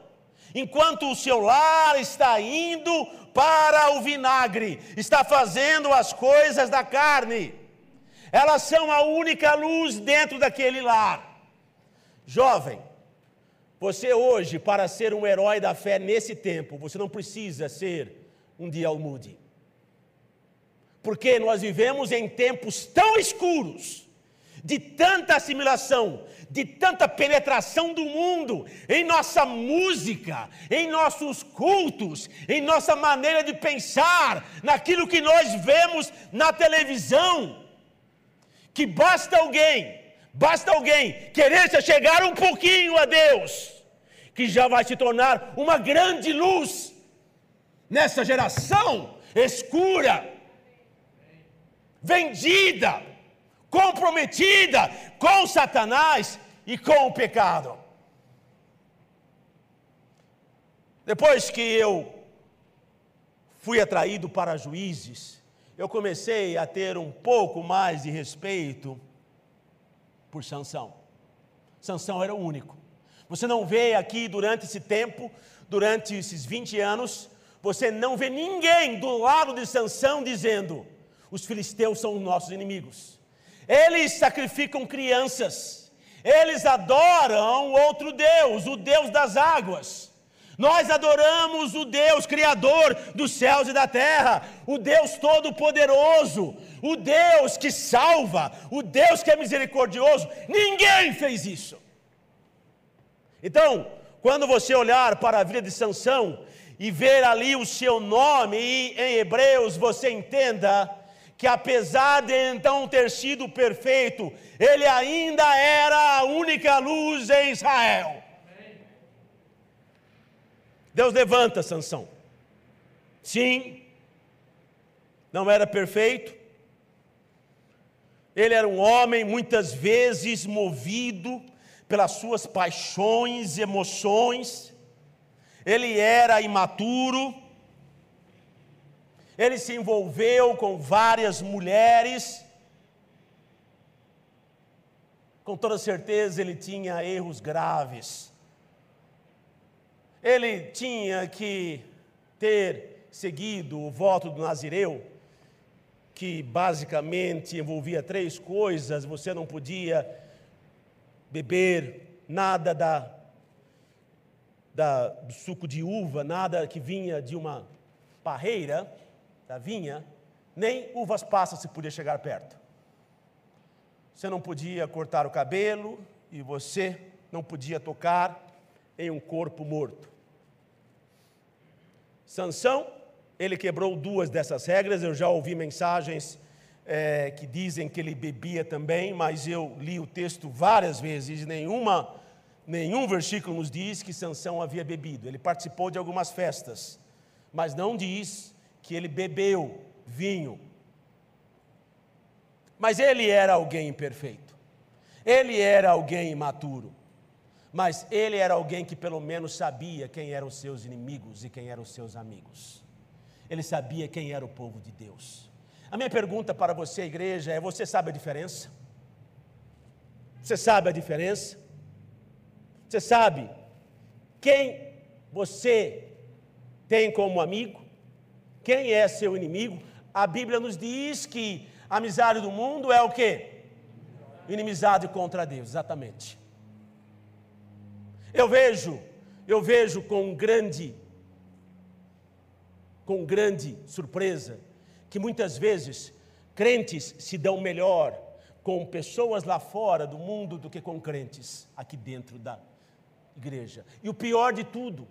enquanto 0.56 1.12
o 1.12 1.16
seu 1.16 1.40
lar 1.40 2.02
está 2.02 2.42
indo 2.42 3.08
para 3.34 3.92
o 3.92 4.02
vinagre, 4.02 4.80
está 4.96 5.24
fazendo 5.24 5.92
as 5.92 6.14
coisas 6.14 6.70
da 6.70 6.84
carne. 6.84 7.54
Elas 8.32 8.64
são 8.64 8.92
a 8.92 9.04
única 9.04 9.54
luz 9.56 10.00
dentro 10.00 10.40
daquele 10.40 10.82
lar. 10.82 11.44
Jovem, 12.26 12.82
você 13.80 14.14
hoje, 14.14 14.60
para 14.60 14.88
ser 14.88 15.14
um 15.14 15.26
herói 15.26 15.60
da 15.60 15.74
fé 15.74 15.98
nesse 15.98 16.36
tempo, 16.36 16.78
você 16.78 16.98
não 16.98 17.10
precisa 17.10 17.68
ser 17.68 18.30
um 18.58 18.70
Dialmude. 18.70 19.38
Porque 21.02 21.40
nós 21.40 21.62
vivemos 21.62 22.12
em 22.12 22.30
tempos 22.30 22.86
tão 22.86 23.18
escuros 23.18 24.08
de 24.64 24.80
tanta 24.80 25.36
assimilação, 25.36 26.24
de 26.50 26.66
tanta 26.66 27.08
penetração 27.08 27.94
do 27.94 28.04
mundo 28.04 28.66
em 28.88 29.04
nossa 29.04 29.46
música, 29.46 30.50
em 30.70 30.90
nossos 30.90 31.44
cultos, 31.44 32.30
em 32.48 32.62
nossa 32.62 32.96
maneira 32.96 33.44
de 33.44 33.54
pensar, 33.54 34.46
naquilo 34.64 35.08
que 35.08 35.22
nós 35.22 35.54
vemos 35.64 36.12
na 36.32 36.52
televisão, 36.54 37.66
que 38.74 38.86
basta 38.86 39.38
alguém, 39.38 40.00
basta 40.34 40.72
alguém 40.72 41.32
querer 41.32 41.70
se 41.70 41.82
chegar 41.82 42.24
um 42.24 42.34
pouquinho 42.34 42.98
a 42.98 43.06
Deus, 43.06 43.84
que 44.36 44.48
já 44.48 44.68
vai 44.68 44.84
se 44.84 44.96
tornar 44.96 45.54
uma 45.58 45.78
grande 45.78 46.32
luz 46.32 46.94
nessa 47.90 48.24
geração 48.24 49.20
escura, 49.36 50.30
vendida, 52.02 53.02
comprometida 53.72 54.92
com 55.18 55.48
Satanás 55.48 56.38
e 56.68 56.78
com 56.78 57.08
o 57.08 57.14
pecado. 57.14 57.80
Depois 61.06 61.50
que 61.50 61.62
eu 61.62 62.14
fui 63.58 63.80
atraído 63.80 64.30
para 64.30 64.58
juízes, 64.58 65.42
eu 65.78 65.88
comecei 65.90 66.58
a 66.58 66.68
ter 66.68 66.98
um 66.98 67.12
pouco 67.12 67.64
mais 67.64 68.04
de 68.04 68.12
respeito 68.12 69.00
por 70.30 70.44
Sansão. 70.44 70.94
Sansão 71.80 72.24
era 72.24 72.36
o 72.36 72.40
único. 72.40 72.78
Você 73.30 73.48
não 73.48 73.66
vê 73.66 73.96
aqui 73.96 74.28
durante 74.28 74.66
esse 74.66 74.80
tempo, 74.82 75.32
durante 75.70 76.14
esses 76.14 76.46
20 76.46 76.80
anos, 76.80 77.30
você 77.62 77.90
não 77.90 78.18
vê 78.18 78.30
ninguém 78.30 79.00
do 79.00 79.18
lado 79.18 79.56
de 79.56 79.66
Sansão 79.66 80.24
dizendo: 80.24 80.86
os 81.32 81.46
filisteus 81.46 82.00
são 82.00 82.16
os 82.16 82.22
nossos 82.22 82.52
inimigos. 82.52 83.21
Eles 83.68 84.14
sacrificam 84.14 84.86
crianças, 84.86 85.92
eles 86.24 86.66
adoram 86.66 87.72
outro 87.72 88.12
Deus, 88.12 88.66
o 88.66 88.76
Deus 88.76 89.10
das 89.10 89.38
águas. 89.38 90.12
Nós 90.58 90.92
adoramos 90.92 91.74
o 91.74 91.86
Deus 91.86 92.28
Criador 92.28 92.94
dos 93.16 93.32
céus 93.32 93.68
e 93.68 93.74
da 93.74 93.88
terra, 93.88 94.44
o 94.68 94.78
Deus 94.78 95.18
Todo-Poderoso, 95.18 96.56
o 96.84 96.96
Deus 96.96 97.58
que 97.58 97.72
salva, 97.72 98.52
o 98.70 98.84
Deus 98.84 99.24
que 99.24 99.32
é 99.32 99.36
misericordioso. 99.36 100.30
Ninguém 100.48 101.14
fez 101.14 101.48
isso. 101.48 101.78
Então, 103.42 103.88
quando 104.22 104.46
você 104.46 104.76
olhar 104.76 105.16
para 105.16 105.40
a 105.40 105.44
vida 105.44 105.64
de 105.64 105.72
Sansão 105.72 106.46
e 106.78 106.92
ver 106.92 107.24
ali 107.24 107.56
o 107.56 107.66
seu 107.66 108.00
nome 108.00 108.58
em 108.58 109.14
Hebreus, 109.16 109.78
você 109.78 110.12
entenda 110.12 110.88
que 111.42 111.48
apesar 111.48 112.22
de 112.22 112.36
então 112.54 112.88
ter 112.88 113.10
sido 113.10 113.50
perfeito, 113.50 114.32
ele 114.60 114.86
ainda 114.86 115.44
era 115.58 116.20
a 116.20 116.24
única 116.24 116.78
luz 116.78 117.32
em 117.32 117.50
Israel. 117.50 118.24
Deus 120.94 121.12
levanta 121.12 121.64
Sansão. 121.64 122.08
Sim, 123.24 123.82
não 125.34 125.50
era 125.50 125.66
perfeito. 125.66 126.32
Ele 128.36 128.54
era 128.54 128.68
um 128.68 128.78
homem 128.78 129.24
muitas 129.24 129.74
vezes 129.74 130.46
movido 130.46 131.44
pelas 131.88 132.12
suas 132.12 132.46
paixões 132.46 133.58
emoções. 133.58 134.72
Ele 135.66 135.98
era 135.98 136.40
imaturo 136.40 137.34
ele 139.44 139.58
se 139.58 139.74
envolveu 139.74 140.56
com 140.56 140.78
várias 140.78 141.42
mulheres. 141.42 142.46
Com 145.44 145.58
toda 145.58 145.80
certeza 145.80 146.42
ele 146.42 146.56
tinha 146.56 147.04
erros 147.04 147.40
graves. 147.40 148.32
Ele 150.22 150.66
tinha 150.66 151.28
que 151.28 151.84
ter 152.38 153.08
seguido 153.10 153.80
o 153.80 153.90
voto 153.90 154.30
do 154.30 154.44
Nazireu, 154.44 155.04
que 156.14 156.44
basicamente 156.44 157.58
envolvia 157.58 158.04
três 158.04 158.38
coisas: 158.38 159.06
você 159.06 159.34
não 159.34 159.48
podia 159.48 160.08
beber 161.32 162.22
nada 162.28 162.76
da, 162.76 163.12
da, 164.72 165.08
do 165.08 165.34
suco 165.34 165.68
de 165.68 165.82
uva, 165.82 166.24
nada 166.24 166.68
que 166.68 166.80
vinha 166.80 167.20
de 167.20 167.36
uma 167.36 167.68
parreira 168.24 169.02
da 169.52 169.58
vinha, 169.58 170.06
nem 170.56 170.90
uvas 170.96 171.24
passas 171.24 171.60
se 171.60 171.68
podia 171.68 171.92
chegar 171.92 172.18
perto. 172.20 172.58
Você 174.16 174.30
não 174.30 174.40
podia 174.40 174.88
cortar 174.88 175.28
o 175.28 175.30
cabelo 175.30 176.00
e 176.32 176.42
você 176.42 176.98
não 177.30 177.44
podia 177.44 177.78
tocar 177.78 178.48
em 178.98 179.12
um 179.12 179.20
corpo 179.20 179.66
morto. 179.66 180.10
Sansão, 182.26 182.88
ele 183.38 183.58
quebrou 183.58 183.98
duas 183.98 184.30
dessas 184.30 184.66
regras. 184.66 185.04
Eu 185.04 185.14
já 185.14 185.28
ouvi 185.28 185.54
mensagens 185.54 186.40
é, 186.86 187.32
que 187.32 187.46
dizem 187.46 187.90
que 187.90 188.00
ele 188.00 188.16
bebia 188.16 188.64
também, 188.64 189.14
mas 189.14 189.50
eu 189.50 189.76
li 189.80 190.00
o 190.00 190.08
texto 190.08 190.50
várias 190.50 191.02
vezes 191.02 191.42
e 191.42 191.46
nenhuma, 191.46 192.16
nenhum 192.66 193.06
versículo 193.06 193.58
nos 193.58 193.70
diz 193.70 194.02
que 194.02 194.14
Sansão 194.14 194.62
havia 194.62 194.86
bebido. 194.86 195.28
Ele 195.28 195.38
participou 195.38 195.92
de 195.92 195.98
algumas 195.98 196.32
festas, 196.32 196.98
mas 197.52 197.76
não 197.76 197.98
diz 197.98 198.56
que 198.92 198.96
ele 198.96 199.08
bebeu 199.08 199.80
vinho. 200.06 200.60
Mas 202.78 203.00
ele 203.00 203.30
era 203.30 203.54
alguém 203.54 203.88
imperfeito. 203.88 204.54
Ele 205.26 205.62
era 205.62 205.92
alguém 205.92 206.32
imaturo. 206.32 206.94
Mas 207.72 208.06
ele 208.12 208.36
era 208.36 208.54
alguém 208.54 208.84
que 208.84 208.94
pelo 208.94 209.22
menos 209.22 209.56
sabia 209.56 210.10
quem 210.10 210.34
eram 210.34 210.48
os 210.48 210.56
seus 210.56 210.84
inimigos 210.84 211.46
e 211.46 211.50
quem 211.50 211.70
eram 211.70 211.84
os 211.84 211.94
seus 211.94 212.18
amigos. 212.18 212.84
Ele 213.50 213.64
sabia 213.64 214.10
quem 214.10 214.34
era 214.34 214.44
o 214.44 214.50
povo 214.50 214.82
de 214.82 214.92
Deus. 214.92 215.50
A 215.90 215.96
minha 215.96 216.10
pergunta 216.10 216.54
para 216.54 216.74
você, 216.74 217.04
igreja, 217.04 217.54
é: 217.54 217.62
você 217.62 217.86
sabe 217.86 218.10
a 218.10 218.14
diferença? 218.14 218.70
Você 220.42 220.58
sabe 220.58 220.90
a 220.90 220.92
diferença? 220.92 221.58
Você 222.90 223.00
sabe 223.00 223.50
quem 224.42 224.96
você 225.32 226.10
tem 226.90 227.10
como 227.10 227.40
amigo? 227.40 227.81
Quem 228.64 228.94
é 228.94 229.08
seu 229.08 229.36
inimigo? 229.36 229.82
A 230.14 230.28
Bíblia 230.28 230.60
nos 230.60 230.78
diz 230.78 231.26
que 231.26 231.68
a 231.90 231.98
amizade 231.98 232.40
do 232.42 232.52
mundo 232.52 232.92
é 232.92 233.02
o 233.02 233.10
que? 233.10 233.64
Inimizade 234.48 235.08
contra 235.08 235.46
Deus, 235.46 235.70
exatamente. 235.70 236.38
Eu 238.34 238.48
vejo, 238.48 239.00
eu 239.48 239.62
vejo 239.62 240.02
com 240.04 240.34
grande, 240.34 240.96
com 243.06 243.26
grande 243.26 243.78
surpresa, 243.86 244.60
que 245.10 245.20
muitas 245.20 245.58
vezes 245.58 246.14
crentes 246.56 247.16
se 247.20 247.38
dão 247.38 247.60
melhor 247.60 248.18
com 248.64 248.86
pessoas 248.86 249.44
lá 249.44 249.60
fora 249.60 250.06
do 250.06 250.18
mundo 250.18 250.58
do 250.58 250.70
que 250.70 250.80
com 250.80 251.00
crentes 251.00 251.68
aqui 251.76 251.98
dentro 251.98 252.38
da 252.38 252.60
igreja. 253.36 253.86
E 254.04 254.10
o 254.10 254.14
pior 254.14 254.54
de 254.54 254.64
tudo 254.64 255.08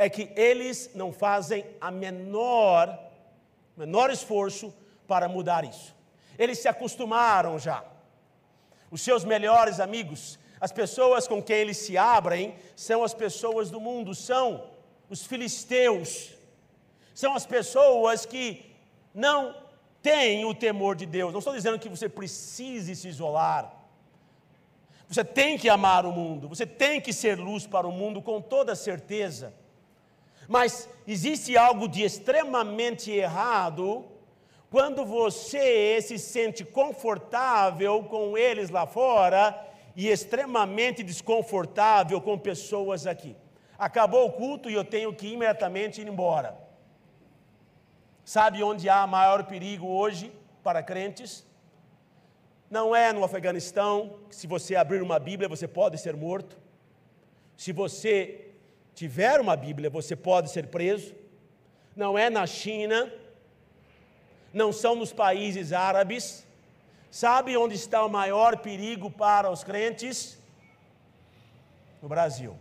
é 0.00 0.08
que 0.08 0.24
eles 0.34 0.90
não 0.94 1.12
fazem 1.12 1.64
a 1.80 1.90
menor, 1.90 2.98
menor 3.76 4.10
esforço 4.10 4.74
para 5.06 5.28
mudar 5.28 5.62
isso. 5.64 5.94
Eles 6.38 6.58
se 6.58 6.68
acostumaram 6.68 7.58
já. 7.58 7.84
Os 8.90 9.02
seus 9.02 9.24
melhores 9.24 9.78
amigos 9.78 10.38
as 10.60 10.70
pessoas 10.70 11.26
com 11.26 11.42
quem 11.42 11.56
eles 11.56 11.78
se 11.78 11.96
abrem 11.96 12.54
são 12.76 13.02
as 13.02 13.14
pessoas 13.14 13.70
do 13.70 13.80
mundo, 13.80 14.14
são 14.14 14.64
os 15.08 15.24
filisteus, 15.24 16.34
são 17.14 17.34
as 17.34 17.46
pessoas 17.46 18.26
que 18.26 18.70
não 19.14 19.56
têm 20.02 20.44
o 20.44 20.54
temor 20.54 20.94
de 20.94 21.06
Deus. 21.06 21.32
Não 21.32 21.38
estou 21.38 21.54
dizendo 21.54 21.78
que 21.78 21.88
você 21.88 22.10
precise 22.10 22.94
se 22.94 23.08
isolar. 23.08 23.74
Você 25.08 25.24
tem 25.24 25.56
que 25.56 25.68
amar 25.68 26.04
o 26.04 26.12
mundo, 26.12 26.46
você 26.46 26.66
tem 26.66 27.00
que 27.00 27.12
ser 27.12 27.38
luz 27.38 27.66
para 27.66 27.88
o 27.88 27.92
mundo 27.92 28.20
com 28.20 28.40
toda 28.40 28.76
certeza. 28.76 29.54
Mas 30.50 30.88
existe 31.06 31.56
algo 31.56 31.86
de 31.86 32.02
extremamente 32.02 33.08
errado 33.08 34.04
quando 34.68 35.04
você 35.04 36.02
se 36.02 36.18
sente 36.18 36.64
confortável 36.64 38.02
com 38.02 38.36
eles 38.36 38.68
lá 38.68 38.84
fora 38.84 39.42
e 39.94 40.08
extremamente 40.08 41.04
desconfortável 41.04 42.20
com 42.20 42.36
pessoas 42.36 43.06
aqui. 43.06 43.36
Acabou 43.78 44.26
o 44.26 44.32
culto 44.32 44.68
e 44.68 44.74
eu 44.74 44.84
tenho 44.84 45.14
que 45.14 45.28
imediatamente 45.28 46.00
ir 46.00 46.08
embora. 46.08 46.58
Sabe 48.24 48.60
onde 48.64 48.88
há 48.88 49.06
maior 49.06 49.44
perigo 49.44 49.86
hoje 49.86 50.32
para 50.64 50.82
crentes? 50.82 51.46
Não 52.68 52.94
é 52.94 53.12
no 53.12 53.22
Afeganistão, 53.22 54.18
que 54.28 54.34
se 54.34 54.48
você 54.48 54.74
abrir 54.74 55.00
uma 55.00 55.20
Bíblia 55.20 55.48
você 55.48 55.68
pode 55.68 55.96
ser 55.96 56.16
morto. 56.16 56.58
Se 57.56 57.70
você 57.70 58.49
tiver 59.00 59.40
uma 59.40 59.56
Bíblia, 59.56 59.88
você 59.98 60.14
pode 60.14 60.50
ser 60.50 60.66
preso. 60.76 61.14
Não 61.96 62.12
é 62.18 62.28
na 62.28 62.46
China, 62.46 62.98
não 64.52 64.70
são 64.72 64.94
nos 64.94 65.12
países 65.12 65.72
árabes, 65.72 66.24
Sabe 67.10 67.56
onde 67.56 67.74
está 67.74 68.04
o 68.04 68.08
maior 68.08 68.58
perigo 68.58 69.10
para 69.10 69.50
os 69.50 69.64
crentes? 69.64 70.38
No 72.00 72.08
Brasil, 72.08 72.56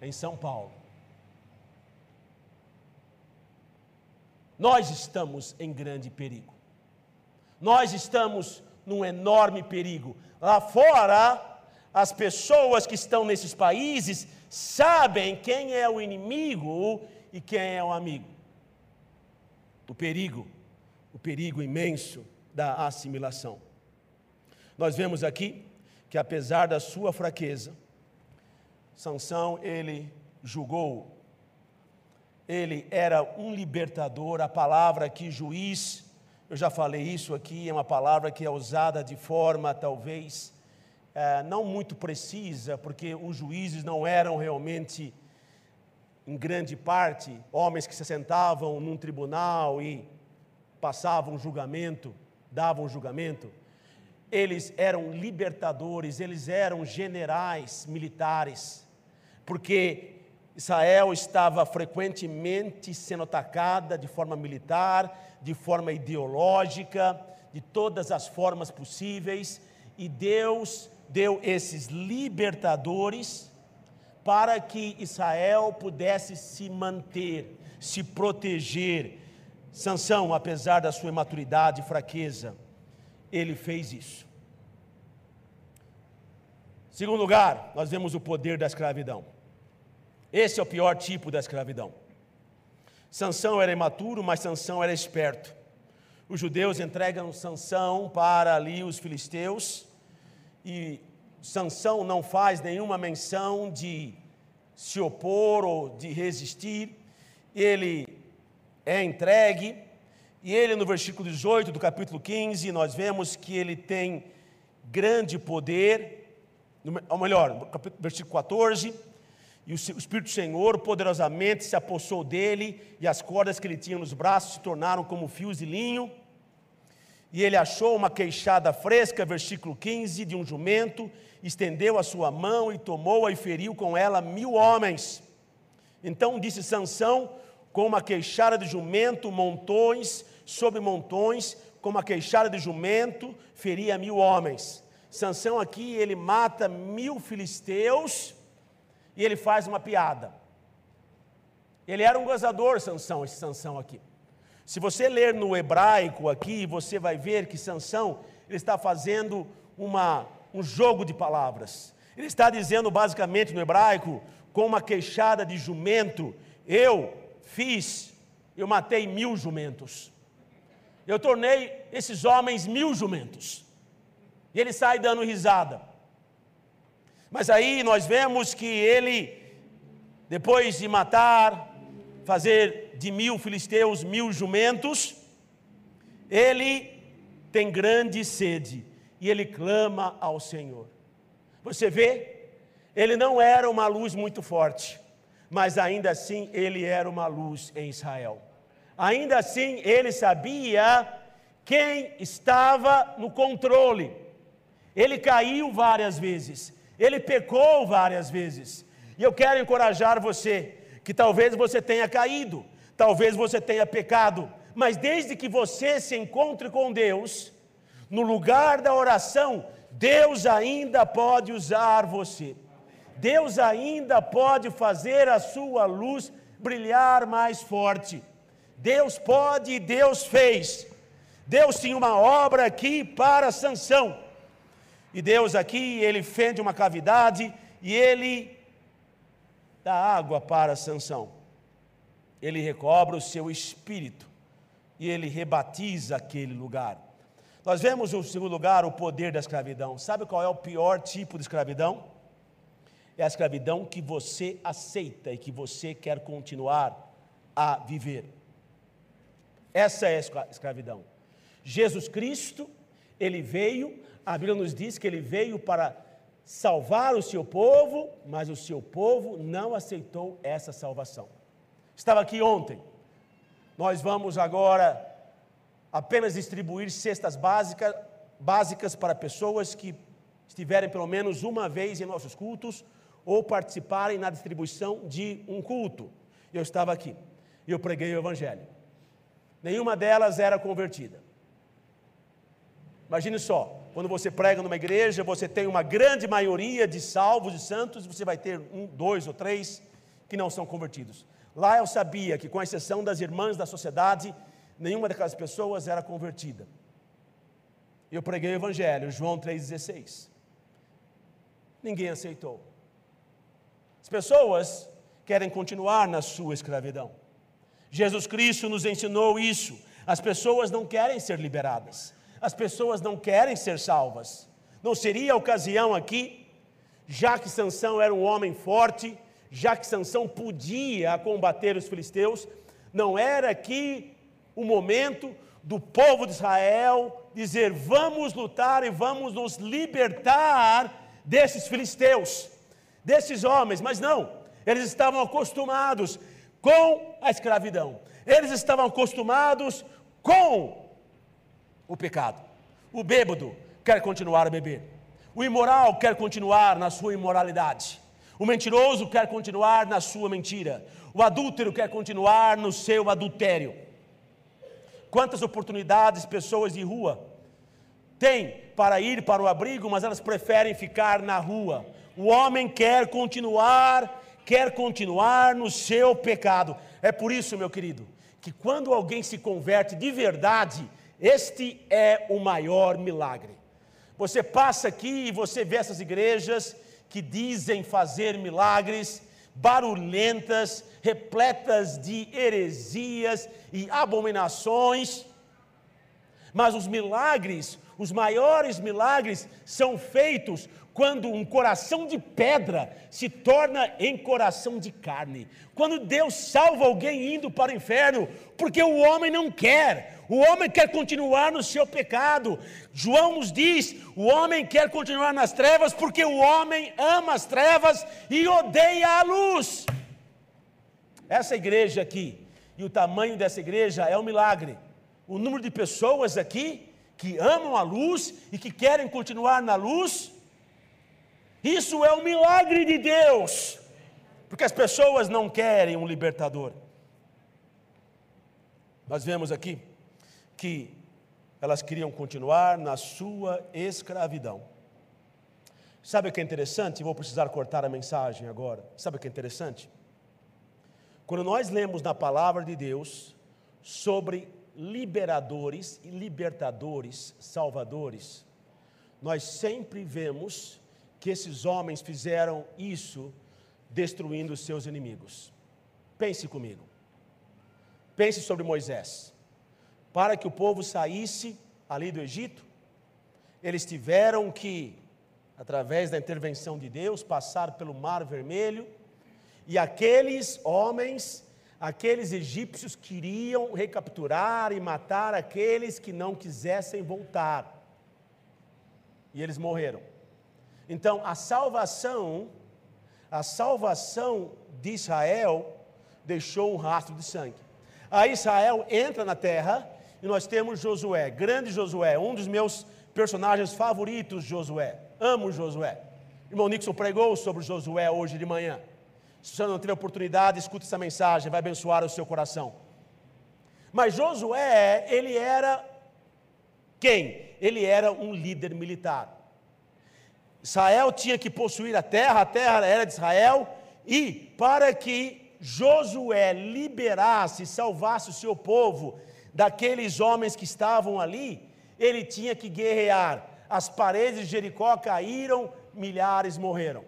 em 0.00 0.10
São 0.10 0.34
Paulo. 0.34 0.72
Nós 4.58 4.90
estamos 4.90 5.54
em 5.58 5.72
grande 5.72 6.08
perigo. 6.08 6.54
Nós 7.60 7.92
estamos 7.92 8.62
num 8.86 9.04
enorme 9.04 9.62
perigo. 9.62 10.16
Lá 10.40 10.58
fora, 10.60 11.49
as 11.92 12.12
pessoas 12.12 12.86
que 12.86 12.94
estão 12.94 13.24
nesses 13.24 13.54
países 13.54 14.26
sabem 14.48 15.36
quem 15.36 15.74
é 15.74 15.88
o 15.88 16.00
inimigo 16.00 17.02
e 17.32 17.40
quem 17.40 17.76
é 17.76 17.82
o 17.82 17.92
amigo. 17.92 18.28
O 19.88 19.94
perigo, 19.94 20.46
o 21.12 21.18
perigo 21.18 21.62
imenso 21.62 22.24
da 22.54 22.86
assimilação. 22.86 23.60
Nós 24.78 24.96
vemos 24.96 25.24
aqui 25.24 25.64
que 26.08 26.16
apesar 26.16 26.66
da 26.66 26.80
sua 26.80 27.12
fraqueza, 27.12 27.72
Sansão 28.96 29.58
ele 29.62 30.12
julgou, 30.42 31.16
ele 32.48 32.86
era 32.90 33.22
um 33.38 33.54
libertador, 33.54 34.40
a 34.40 34.48
palavra 34.48 35.06
aqui 35.06 35.30
juiz, 35.30 36.04
eu 36.48 36.56
já 36.56 36.68
falei 36.68 37.02
isso 37.02 37.32
aqui, 37.34 37.68
é 37.68 37.72
uma 37.72 37.84
palavra 37.84 38.30
que 38.30 38.44
é 38.44 38.50
usada 38.50 39.04
de 39.04 39.14
forma 39.14 39.72
talvez 39.72 40.52
é, 41.14 41.42
não 41.42 41.64
muito 41.64 41.94
precisa, 41.94 42.78
porque 42.78 43.14
os 43.14 43.36
juízes 43.36 43.84
não 43.84 44.06
eram 44.06 44.36
realmente, 44.36 45.12
em 46.26 46.36
grande 46.36 46.76
parte, 46.76 47.38
homens 47.52 47.86
que 47.86 47.94
se 47.94 48.04
sentavam 48.04 48.80
num 48.80 48.96
tribunal 48.96 49.80
e 49.82 50.08
passavam 50.80 51.38
julgamento 51.38 52.14
davam 52.50 52.88
julgamento, 52.88 53.50
eles 54.30 54.72
eram 54.76 55.12
libertadores, 55.12 56.20
eles 56.20 56.48
eram 56.48 56.84
generais 56.84 57.86
militares, 57.86 58.86
porque 59.46 60.16
Israel 60.56 61.12
estava 61.12 61.64
frequentemente 61.64 62.92
sendo 62.92 63.22
atacada 63.22 63.96
de 63.96 64.06
forma 64.06 64.36
militar, 64.36 65.38
de 65.40 65.54
forma 65.54 65.92
ideológica, 65.92 67.20
de 67.52 67.60
todas 67.60 68.10
as 68.10 68.28
formas 68.28 68.70
possíveis, 68.70 69.60
e 69.96 70.08
Deus 70.08 70.90
deu 71.10 71.40
esses 71.42 71.86
libertadores 71.86 73.50
para 74.24 74.60
que 74.60 74.96
Israel 74.98 75.72
pudesse 75.72 76.36
se 76.36 76.70
manter, 76.70 77.58
se 77.80 78.02
proteger, 78.02 79.18
Sansão, 79.72 80.34
apesar 80.34 80.80
da 80.80 80.90
sua 80.90 81.10
imaturidade 81.10 81.80
e 81.80 81.84
fraqueza, 81.84 82.56
ele 83.30 83.54
fez 83.54 83.92
isso. 83.92 84.26
Segundo 86.90 87.20
lugar, 87.20 87.72
nós 87.74 87.90
vemos 87.90 88.14
o 88.14 88.20
poder 88.20 88.58
da 88.58 88.66
escravidão. 88.66 89.24
Esse 90.32 90.60
é 90.60 90.62
o 90.62 90.66
pior 90.66 90.96
tipo 90.96 91.30
da 91.30 91.38
escravidão. 91.38 91.94
Sansão 93.10 93.60
era 93.60 93.72
imaturo, 93.72 94.22
mas 94.22 94.40
Sansão 94.40 94.82
era 94.82 94.92
esperto. 94.92 95.54
Os 96.28 96.38
judeus 96.38 96.78
entregam 96.78 97.32
Sansão 97.32 98.08
para 98.08 98.54
ali 98.54 98.84
os 98.84 98.98
filisteus 98.98 99.89
e 100.64 101.00
Sansão 101.42 102.04
não 102.04 102.22
faz 102.22 102.60
nenhuma 102.60 102.98
menção 102.98 103.70
de 103.70 104.14
se 104.74 105.00
opor 105.00 105.64
ou 105.64 105.90
de 105.96 106.12
resistir. 106.12 106.96
Ele 107.54 108.06
é 108.84 109.02
entregue, 109.02 109.76
e 110.42 110.54
ele, 110.54 110.74
no 110.74 110.86
versículo 110.86 111.28
18 111.28 111.70
do 111.70 111.78
capítulo 111.78 112.18
15, 112.18 112.72
nós 112.72 112.94
vemos 112.94 113.36
que 113.36 113.56
ele 113.56 113.76
tem 113.76 114.24
grande 114.90 115.38
poder, 115.38 116.34
ou 117.08 117.18
melhor, 117.18 117.68
versículo 117.98 118.34
14, 118.34 118.94
e 119.66 119.72
o 119.72 119.74
Espírito 119.74 120.24
do 120.24 120.30
Senhor 120.30 120.78
poderosamente 120.78 121.64
se 121.64 121.76
apossou 121.76 122.24
dele, 122.24 122.80
e 122.98 123.06
as 123.06 123.20
cordas 123.20 123.60
que 123.60 123.66
ele 123.66 123.76
tinha 123.76 123.98
nos 123.98 124.12
braços 124.12 124.54
se 124.54 124.60
tornaram 124.60 125.04
como 125.04 125.28
fios 125.28 125.58
de 125.58 125.66
linho, 125.66 126.10
e 127.32 127.42
ele 127.42 127.56
achou 127.56 127.94
uma 127.94 128.10
queixada 128.10 128.72
fresca, 128.72 129.24
versículo 129.24 129.76
15, 129.76 130.24
de 130.24 130.34
um 130.34 130.44
jumento, 130.44 131.10
estendeu 131.42 131.98
a 131.98 132.02
sua 132.02 132.30
mão 132.30 132.72
e 132.72 132.78
tomou-a 132.78 133.30
e 133.30 133.36
feriu 133.36 133.74
com 133.74 133.96
ela 133.96 134.20
mil 134.20 134.54
homens. 134.54 135.22
Então 136.02 136.40
disse 136.40 136.62
Sansão: 136.62 137.30
com 137.72 137.86
uma 137.86 138.02
queixada 138.02 138.58
de 138.58 138.66
jumento, 138.66 139.30
montões 139.30 140.24
sobre 140.44 140.80
montões, 140.80 141.56
com 141.80 141.90
uma 141.90 142.02
queixada 142.02 142.50
de 142.50 142.58
jumento, 142.58 143.34
feria 143.54 143.96
mil 143.96 144.16
homens. 144.16 144.82
Sansão 145.08 145.60
aqui, 145.60 145.94
ele 145.94 146.16
mata 146.16 146.68
mil 146.68 147.20
filisteus 147.20 148.34
e 149.16 149.24
ele 149.24 149.36
faz 149.36 149.66
uma 149.68 149.78
piada. 149.78 150.32
Ele 151.86 152.02
era 152.02 152.18
um 152.18 152.24
gozador, 152.24 152.80
Sansão, 152.80 153.24
esse 153.24 153.36
Sansão 153.36 153.78
aqui. 153.78 154.00
Se 154.70 154.78
você 154.78 155.08
ler 155.08 155.34
no 155.34 155.56
hebraico 155.56 156.28
aqui, 156.28 156.64
você 156.64 156.96
vai 156.96 157.18
ver 157.18 157.48
que 157.48 157.58
Sansão, 157.58 158.20
ele 158.48 158.56
está 158.56 158.78
fazendo 158.78 159.44
uma, 159.76 160.28
um 160.54 160.62
jogo 160.62 161.04
de 161.04 161.12
palavras. 161.12 161.92
Ele 162.16 162.28
está 162.28 162.48
dizendo 162.50 162.88
basicamente 162.88 163.52
no 163.52 163.60
hebraico, 163.60 164.22
com 164.52 164.64
uma 164.64 164.80
queixada 164.80 165.44
de 165.44 165.58
jumento, 165.58 166.32
eu 166.68 167.12
fiz, 167.42 168.14
eu 168.56 168.68
matei 168.68 169.08
mil 169.08 169.36
jumentos. 169.36 170.12
Eu 171.04 171.18
tornei 171.18 171.84
esses 171.90 172.24
homens 172.24 172.64
mil 172.64 172.94
jumentos. 172.94 173.64
E 174.54 174.60
ele 174.60 174.72
sai 174.72 175.00
dando 175.00 175.24
risada. 175.24 175.82
Mas 177.28 177.50
aí 177.50 177.82
nós 177.82 178.06
vemos 178.06 178.54
que 178.54 178.66
ele, 178.66 179.36
depois 180.28 180.78
de 180.78 180.86
matar, 180.86 181.69
fazer 182.30 182.92
de 182.96 183.10
mil 183.10 183.36
filisteus 183.44 184.04
mil 184.04 184.32
jumentos, 184.32 185.16
ele 186.42 186.72
tem 187.50 187.72
grande 187.72 188.24
sede 188.24 188.86
e 189.20 189.28
ele 189.28 189.44
clama 189.44 190.16
ao 190.20 190.38
Senhor. 190.38 190.86
Você 191.64 191.90
vê, 191.90 192.10
ele 192.94 193.16
não 193.16 193.40
era 193.40 193.68
uma 193.68 193.88
luz 193.88 194.14
muito 194.14 194.42
forte, 194.42 195.00
mas 195.58 195.76
ainda 195.76 196.08
assim 196.12 196.48
ele 196.52 196.84
era 196.84 197.10
uma 197.10 197.26
luz 197.26 197.72
em 197.74 197.88
Israel. 197.88 198.40
Ainda 198.96 199.36
assim 199.38 199.80
ele 199.94 200.12
sabia 200.12 200.86
quem 201.64 202.14
estava 202.20 203.16
no 203.18 203.28
controle. 203.28 204.12
Ele 204.94 205.18
caiu 205.18 205.72
várias 205.72 206.16
vezes, 206.16 206.72
ele 206.96 207.18
pecou 207.18 207.88
várias 207.88 208.30
vezes. 208.30 208.84
E 209.18 209.22
eu 209.24 209.32
quero 209.32 209.58
encorajar 209.58 210.20
você, 210.20 210.76
que 211.02 211.14
talvez 211.14 211.54
você 211.54 211.80
tenha 211.80 212.08
caído, 212.08 212.64
talvez 212.96 213.34
você 213.34 213.60
tenha 213.60 213.86
pecado, 213.86 214.50
mas 214.74 214.96
desde 214.96 215.34
que 215.34 215.48
você 215.48 216.00
se 216.00 216.16
encontre 216.16 216.70
com 216.70 216.92
Deus, 216.92 217.52
no 218.08 218.22
lugar 218.22 218.80
da 218.80 218.94
oração, 218.94 219.66
Deus 219.90 220.46
ainda 220.46 221.04
pode 221.04 221.52
usar 221.52 222.06
você. 222.06 222.56
Deus 223.16 223.58
ainda 223.58 224.22
pode 224.22 224.70
fazer 224.70 225.28
a 225.28 225.38
sua 225.38 225.84
luz 225.84 226.32
brilhar 226.58 227.26
mais 227.26 227.60
forte. 227.60 228.22
Deus 228.76 229.18
pode 229.18 229.72
e 229.72 229.78
Deus 229.78 230.24
fez. 230.24 230.86
Deus 231.46 231.78
tinha 231.80 231.96
uma 231.96 232.16
obra 232.16 232.64
aqui 232.64 233.04
para 233.04 233.52
Sansão. 233.52 234.18
E 235.12 235.20
Deus 235.20 235.54
aqui, 235.54 236.00
ele 236.00 236.22
fende 236.22 236.60
uma 236.60 236.72
cavidade 236.72 237.52
e 237.82 237.92
ele 237.92 238.56
dá 239.82 239.94
água 239.94 240.40
para 240.40 240.76
Sansão. 240.76 241.30
Ele 242.40 242.60
recobra 242.60 243.16
o 243.16 243.20
seu 243.20 243.50
espírito 243.50 244.28
e 244.98 245.08
ele 245.08 245.28
rebatiza 245.28 246.16
aquele 246.16 246.54
lugar. 246.54 246.98
Nós 247.64 247.80
vemos 247.80 248.12
no 248.12 248.24
segundo 248.24 248.52
lugar 248.52 248.84
o 248.84 248.92
poder 248.92 249.32
da 249.32 249.38
escravidão. 249.38 249.98
Sabe 249.98 250.24
qual 250.24 250.42
é 250.42 250.48
o 250.48 250.54
pior 250.54 251.00
tipo 251.00 251.36
de 251.36 251.42
escravidão? 251.42 252.04
É 253.16 253.24
a 253.24 253.26
escravidão 253.26 253.84
que 253.84 254.00
você 254.00 254.58
aceita 254.64 255.30
e 255.30 255.38
que 255.38 255.52
você 255.52 255.94
quer 255.94 256.20
continuar 256.20 257.14
a 257.54 257.76
viver. 257.78 258.24
Essa 259.74 260.08
é 260.08 260.16
a 260.16 260.46
escravidão. 260.50 261.04
Jesus 261.62 262.08
Cristo, 262.08 262.68
ele 263.18 263.42
veio, 263.42 264.02
a 264.24 264.38
Bíblia 264.38 264.54
nos 264.54 264.74
diz 264.74 264.96
que 264.96 265.06
ele 265.06 265.20
veio 265.20 265.58
para 265.58 265.94
salvar 266.50 267.14
o 267.14 267.22
seu 267.22 267.44
povo, 267.44 268.10
mas 268.26 268.48
o 268.48 268.56
seu 268.56 268.82
povo 268.82 269.38
não 269.38 269.72
aceitou 269.72 270.36
essa 270.42 270.72
salvação. 270.72 271.28
Estava 271.94 272.20
aqui 272.20 272.42
ontem. 272.42 272.82
Nós 273.78 274.02
vamos 274.02 274.36
agora 274.36 274.84
apenas 275.92 276.34
distribuir 276.34 276.90
cestas 276.90 277.36
básicas, 277.36 277.94
básicas 278.40 278.96
para 278.96 279.14
pessoas 279.14 279.76
que 279.76 279.94
estiverem 280.48 280.90
pelo 280.90 281.06
menos 281.06 281.44
uma 281.44 281.68
vez 281.68 282.00
em 282.00 282.04
nossos 282.04 282.34
cultos 282.34 282.84
ou 283.24 283.44
participarem 283.44 284.18
na 284.18 284.28
distribuição 284.28 285.06
de 285.06 285.44
um 285.46 285.62
culto. 285.62 286.10
Eu 286.52 286.62
estava 286.62 286.92
aqui 286.92 287.14
e 287.64 287.70
eu 287.70 287.78
preguei 287.78 288.12
o 288.12 288.18
Evangelho. 288.18 288.66
Nenhuma 289.62 289.96
delas 289.96 290.40
era 290.40 290.58
convertida. 290.58 291.22
Imagine 293.08 293.38
só, 293.38 293.79
quando 293.92 294.08
você 294.08 294.30
prega 294.30 294.62
numa 294.62 294.76
igreja, 294.76 295.24
você 295.24 295.48
tem 295.48 295.66
uma 295.66 295.82
grande 295.82 296.28
maioria 296.28 296.86
de 296.86 297.00
salvos 297.00 297.54
e 297.54 297.58
santos, 297.58 298.06
você 298.06 298.24
vai 298.24 298.38
ter 298.38 298.60
um, 298.72 298.86
dois 298.86 299.26
ou 299.26 299.34
três 299.34 299.82
que 300.28 300.36
não 300.36 300.48
são 300.48 300.64
convertidos. 300.64 301.26
Lá 301.54 301.78
eu 301.78 301.86
sabia 301.86 302.38
que, 302.38 302.48
com 302.48 302.62
exceção 302.62 303.02
das 303.02 303.20
irmãs 303.20 303.56
da 303.56 303.66
sociedade, 303.66 304.34
nenhuma 304.78 305.08
daquelas 305.08 305.34
pessoas 305.34 305.88
era 305.88 306.02
convertida. 306.02 306.66
Eu 308.10 308.22
preguei 308.22 308.52
o 308.52 308.54
Evangelho, 308.54 309.10
João 309.10 309.38
3,16. 309.38 310.28
Ninguém 311.82 312.08
aceitou. 312.08 312.60
As 314.02 314.08
pessoas 314.08 314.88
querem 315.24 315.50
continuar 315.50 316.08
na 316.08 316.22
sua 316.22 316.54
escravidão. 316.54 317.12
Jesus 317.90 318.26
Cristo 318.26 318.68
nos 318.68 318.84
ensinou 318.84 319.38
isso. 319.38 319.78
As 320.06 320.20
pessoas 320.20 320.70
não 320.70 320.86
querem 320.86 321.20
ser 321.20 321.38
liberadas, 321.38 322.14
as 322.40 322.54
pessoas 322.54 323.00
não 323.00 323.16
querem 323.16 323.54
ser 323.54 323.78
salvas. 323.78 324.48
Não 324.82 324.94
seria 324.94 325.34
a 325.34 325.36
ocasião 325.36 325.94
aqui, 325.94 326.46
já 327.06 327.38
que 327.38 327.48
Sansão 327.48 328.00
era 328.00 328.14
um 328.14 328.22
homem 328.22 328.54
forte, 328.54 329.18
já 329.50 329.76
que 329.76 329.86
Sansão 329.86 330.26
podia 330.26 331.18
combater 331.18 331.76
os 331.76 331.88
filisteus, 331.88 332.48
não 332.92 333.18
era 333.18 333.50
aqui 333.50 334.16
o 334.56 334.64
momento 334.64 335.34
do 335.62 335.78
povo 335.78 336.26
de 336.26 336.32
Israel 336.32 337.30
dizer: 337.34 337.72
vamos 337.72 338.32
lutar 338.32 338.84
e 338.84 338.90
vamos 338.90 339.34
nos 339.34 339.56
libertar 339.56 341.20
desses 341.24 341.68
filisteus, 341.68 342.48
desses 343.04 343.44
homens, 343.44 343.80
mas 343.80 344.00
não, 344.00 344.32
eles 344.64 344.84
estavam 344.84 345.20
acostumados 345.20 346.18
com 346.60 347.16
a 347.20 347.30
escravidão. 347.30 348.00
Eles 348.26 348.50
estavam 348.50 348.86
acostumados 348.86 349.84
com 350.22 350.79
o 351.90 351.96
pecado. 351.96 352.40
O 352.92 353.02
bêbado 353.02 353.54
quer 353.84 354.00
continuar 354.00 354.46
a 354.46 354.50
beber. 354.50 354.80
O 355.34 355.42
imoral 355.42 355.98
quer 355.98 356.14
continuar 356.14 356.78
na 356.78 356.88
sua 356.88 357.12
imoralidade. 357.12 358.00
O 358.38 358.46
mentiroso 358.46 359.10
quer 359.10 359.26
continuar 359.26 359.86
na 359.86 360.00
sua 360.00 360.28
mentira. 360.28 360.86
O 361.12 361.20
adúltero 361.20 361.72
quer 361.72 361.88
continuar 361.90 362.56
no 362.56 362.72
seu 362.72 363.10
adultério. 363.10 363.74
Quantas 365.10 365.42
oportunidades 365.42 366.24
pessoas 366.24 366.74
de 366.74 366.82
rua 366.84 367.20
têm 368.20 368.54
para 368.76 369.00
ir 369.00 369.24
para 369.24 369.42
o 369.42 369.48
abrigo, 369.48 369.90
mas 369.90 370.04
elas 370.04 370.20
preferem 370.20 370.74
ficar 370.74 371.20
na 371.20 371.38
rua. 371.38 371.84
O 372.16 372.28
homem 372.28 372.68
quer 372.68 373.08
continuar 373.08 374.20
quer 374.44 374.72
continuar 374.72 375.54
no 375.54 375.70
seu 375.70 376.14
pecado. 376.14 376.76
É 377.02 377.12
por 377.12 377.30
isso, 377.30 377.56
meu 377.56 377.70
querido, 377.70 378.06
que 378.40 378.50
quando 378.50 378.92
alguém 378.92 379.22
se 379.22 379.38
converte 379.38 379.94
de 379.94 380.10
verdade, 380.10 380.88
este 381.20 381.84
é 381.90 382.26
o 382.30 382.38
maior 382.38 382.96
milagre. 382.96 383.50
Você 384.16 384.42
passa 384.42 384.88
aqui 384.88 385.28
e 385.28 385.32
você 385.32 385.64
vê 385.64 385.76
essas 385.76 386.00
igrejas 386.00 386.74
que 387.08 387.20
dizem 387.20 387.82
fazer 387.82 388.38
milagres, 388.38 389.22
barulhentas, 389.54 390.84
repletas 391.02 391.98
de 391.98 392.28
heresias 392.32 393.48
e 393.72 393.88
abominações, 393.90 395.26
mas 396.52 396.74
os 396.74 396.86
milagres, 396.86 397.78
os 397.98 398.10
maiores 398.12 398.78
milagres, 398.78 399.48
são 399.64 399.98
feitos 399.98 400.68
quando 401.00 401.32
um 401.32 401.46
coração 401.46 402.06
de 402.06 402.18
pedra 402.18 402.94
se 403.08 403.26
torna 403.26 403.90
em 403.98 404.18
coração 404.18 404.78
de 404.78 404.92
carne. 404.92 405.48
Quando 405.74 406.00
Deus 406.00 406.34
salva 406.34 406.84
alguém 406.84 407.36
indo 407.36 407.50
para 407.50 407.72
o 407.72 407.74
inferno, 407.74 408.28
porque 408.58 408.82
o 408.82 408.98
homem 408.98 409.30
não 409.30 409.50
quer, 409.50 410.18
o 410.28 410.36
homem 410.36 410.68
quer 410.68 410.92
continuar 410.92 411.50
no 411.52 411.62
seu 411.62 411.86
pecado. 411.86 412.58
João 412.92 413.36
nos 413.36 413.50
diz: 413.50 413.96
o 414.14 414.26
homem 414.26 414.66
quer 414.66 414.90
continuar 414.90 415.32
nas 415.32 415.54
trevas 415.54 415.94
porque 415.94 416.22
o 416.22 416.36
homem 416.36 416.92
ama 416.98 417.32
as 417.32 417.46
trevas 417.46 418.06
e 418.28 418.46
odeia 418.46 419.08
a 419.20 419.22
luz. 419.22 419.86
Essa 421.30 421.56
igreja 421.56 422.02
aqui, 422.02 422.46
e 422.76 422.84
o 422.84 422.90
tamanho 422.90 423.38
dessa 423.38 423.58
igreja 423.58 424.04
é 424.04 424.18
um 424.18 424.22
milagre. 424.22 424.76
O 425.26 425.38
número 425.38 425.62
de 425.62 425.70
pessoas 425.70 426.36
aqui 426.36 426.92
que 427.16 427.38
amam 427.38 427.74
a 427.74 427.80
luz 427.80 428.34
e 428.52 428.58
que 428.58 428.70
querem 428.70 429.08
continuar 429.08 429.62
na 429.62 429.76
luz 429.76 430.38
isso 431.62 432.04
é 432.04 432.12
um 432.12 432.22
milagre 432.22 432.84
de 432.84 432.98
Deus, 432.98 433.78
porque 434.48 434.64
as 434.64 434.72
pessoas 434.72 435.28
não 435.28 435.48
querem 435.48 435.96
um 435.96 436.06
libertador. 436.06 436.72
Nós 439.06 439.24
vemos 439.24 439.52
aqui 439.52 439.78
que 440.56 440.94
elas 441.60 441.82
queriam 441.82 442.10
continuar 442.10 442.78
na 442.78 442.96
sua 442.96 443.60
escravidão. 443.74 444.62
Sabe 446.02 446.28
o 446.28 446.32
que 446.32 446.40
é 446.40 446.44
interessante? 446.44 447.02
Vou 447.02 447.14
precisar 447.14 447.48
cortar 447.50 447.84
a 447.84 447.88
mensagem 447.88 448.48
agora. 448.48 448.82
Sabe 448.96 449.16
o 449.16 449.20
que 449.20 449.28
é 449.28 449.30
interessante? 449.30 449.90
Quando 451.26 451.44
nós 451.44 451.68
lemos 451.68 452.00
na 452.02 452.14
palavra 452.14 452.64
de 452.64 452.74
Deus 452.74 453.36
sobre 453.82 454.48
liberadores 454.74 456.00
e 456.02 456.08
libertadores, 456.08 457.34
salvadores, 457.38 458.44
nós 459.20 459.42
sempre 459.42 460.02
vemos 460.02 460.79
que 461.20 461.30
esses 461.30 461.64
homens 461.64 462.00
fizeram 462.00 462.64
isso 462.76 463.32
destruindo 463.90 464.52
os 464.52 464.60
seus 464.60 464.86
inimigos. 464.86 465.52
Pense 466.18 466.48
comigo. 466.48 466.82
Pense 468.16 468.40
sobre 468.40 468.64
Moisés. 468.64 469.32
Para 470.12 470.36
que 470.36 470.48
o 470.48 470.50
povo 470.50 470.82
saísse 470.82 471.56
ali 471.88 472.10
do 472.10 472.20
Egito, 472.20 472.64
eles 473.62 473.84
tiveram 473.84 474.50
que 474.50 475.00
através 475.60 476.08
da 476.08 476.16
intervenção 476.16 476.78
de 476.78 476.88
Deus, 476.88 477.22
passaram 477.22 477.74
pelo 477.74 477.92
Mar 477.92 478.24
Vermelho, 478.24 478.86
e 479.66 479.76
aqueles 479.76 480.58
homens, 480.64 481.46
aqueles 481.78 482.32
egípcios 482.32 482.96
queriam 482.96 483.74
recapturar 483.74 484.72
e 484.72 484.80
matar 484.80 485.34
aqueles 485.34 485.98
que 485.98 486.14
não 486.14 486.34
quisessem 486.34 487.02
voltar. 487.02 487.78
E 489.34 489.42
eles 489.42 489.58
morreram. 489.58 490.00
Então, 490.90 491.20
a 491.24 491.36
salvação, 491.36 492.48
a 493.30 493.44
salvação 493.44 494.50
de 494.82 494.90
Israel 494.90 495.76
deixou 496.24 496.74
um 496.74 496.76
rastro 496.76 497.14
de 497.14 497.22
sangue. 497.22 497.54
Aí 498.10 498.32
Israel 498.32 498.84
entra 498.90 499.24
na 499.24 499.36
terra 499.36 499.88
e 500.20 500.26
nós 500.26 500.48
temos 500.48 500.80
Josué, 500.80 501.30
grande 501.30 501.70
Josué, 501.70 502.18
um 502.18 502.34
dos 502.34 502.48
meus 502.48 502.84
personagens 503.14 503.72
favoritos, 503.72 504.42
Josué. 504.42 504.98
Amo 505.20 505.52
Josué. 505.52 506.00
Irmão 506.50 506.68
Nixon 506.68 506.92
pregou 506.92 507.36
sobre 507.36 507.62
Josué 507.62 508.10
hoje 508.10 508.36
de 508.36 508.44
manhã. 508.44 508.80
Se 509.40 509.54
você 509.54 509.66
não 509.68 509.78
tiver 509.78 509.92
oportunidade, 509.92 510.58
escute 510.58 510.86
essa 510.86 510.98
mensagem, 510.98 511.52
vai 511.52 511.60
abençoar 511.60 512.04
o 512.04 512.08
seu 512.08 512.26
coração. 512.26 512.74
Mas 513.92 514.14
Josué, 514.14 515.06
ele 515.08 515.38
era 515.38 515.88
quem? 516.98 517.54
Ele 517.60 517.84
era 517.84 518.10
um 518.10 518.34
líder 518.34 518.74
militar. 518.74 519.39
Israel 520.62 521.12
tinha 521.12 521.38
que 521.38 521.48
possuir 521.48 521.96
a 521.96 522.02
terra, 522.02 522.42
a 522.42 522.46
terra 522.46 522.84
era 522.84 523.04
de 523.04 523.12
Israel, 523.12 523.68
e 524.06 524.52
para 524.58 524.92
que 524.92 525.52
Josué 525.60 526.52
liberasse, 526.52 527.66
salvasse 527.66 528.30
o 528.30 528.32
seu 528.32 528.56
povo 528.56 529.18
daqueles 529.52 530.20
homens 530.20 530.56
que 530.56 530.64
estavam 530.64 531.20
ali, 531.20 531.68
ele 531.98 532.24
tinha 532.24 532.54
que 532.54 532.68
guerrear. 532.68 533.46
As 533.68 533.88
paredes 533.88 534.40
de 534.40 534.46
Jericó 534.46 534.96
caíram, 534.96 535.72
milhares 535.94 536.56
morreram. 536.56 537.04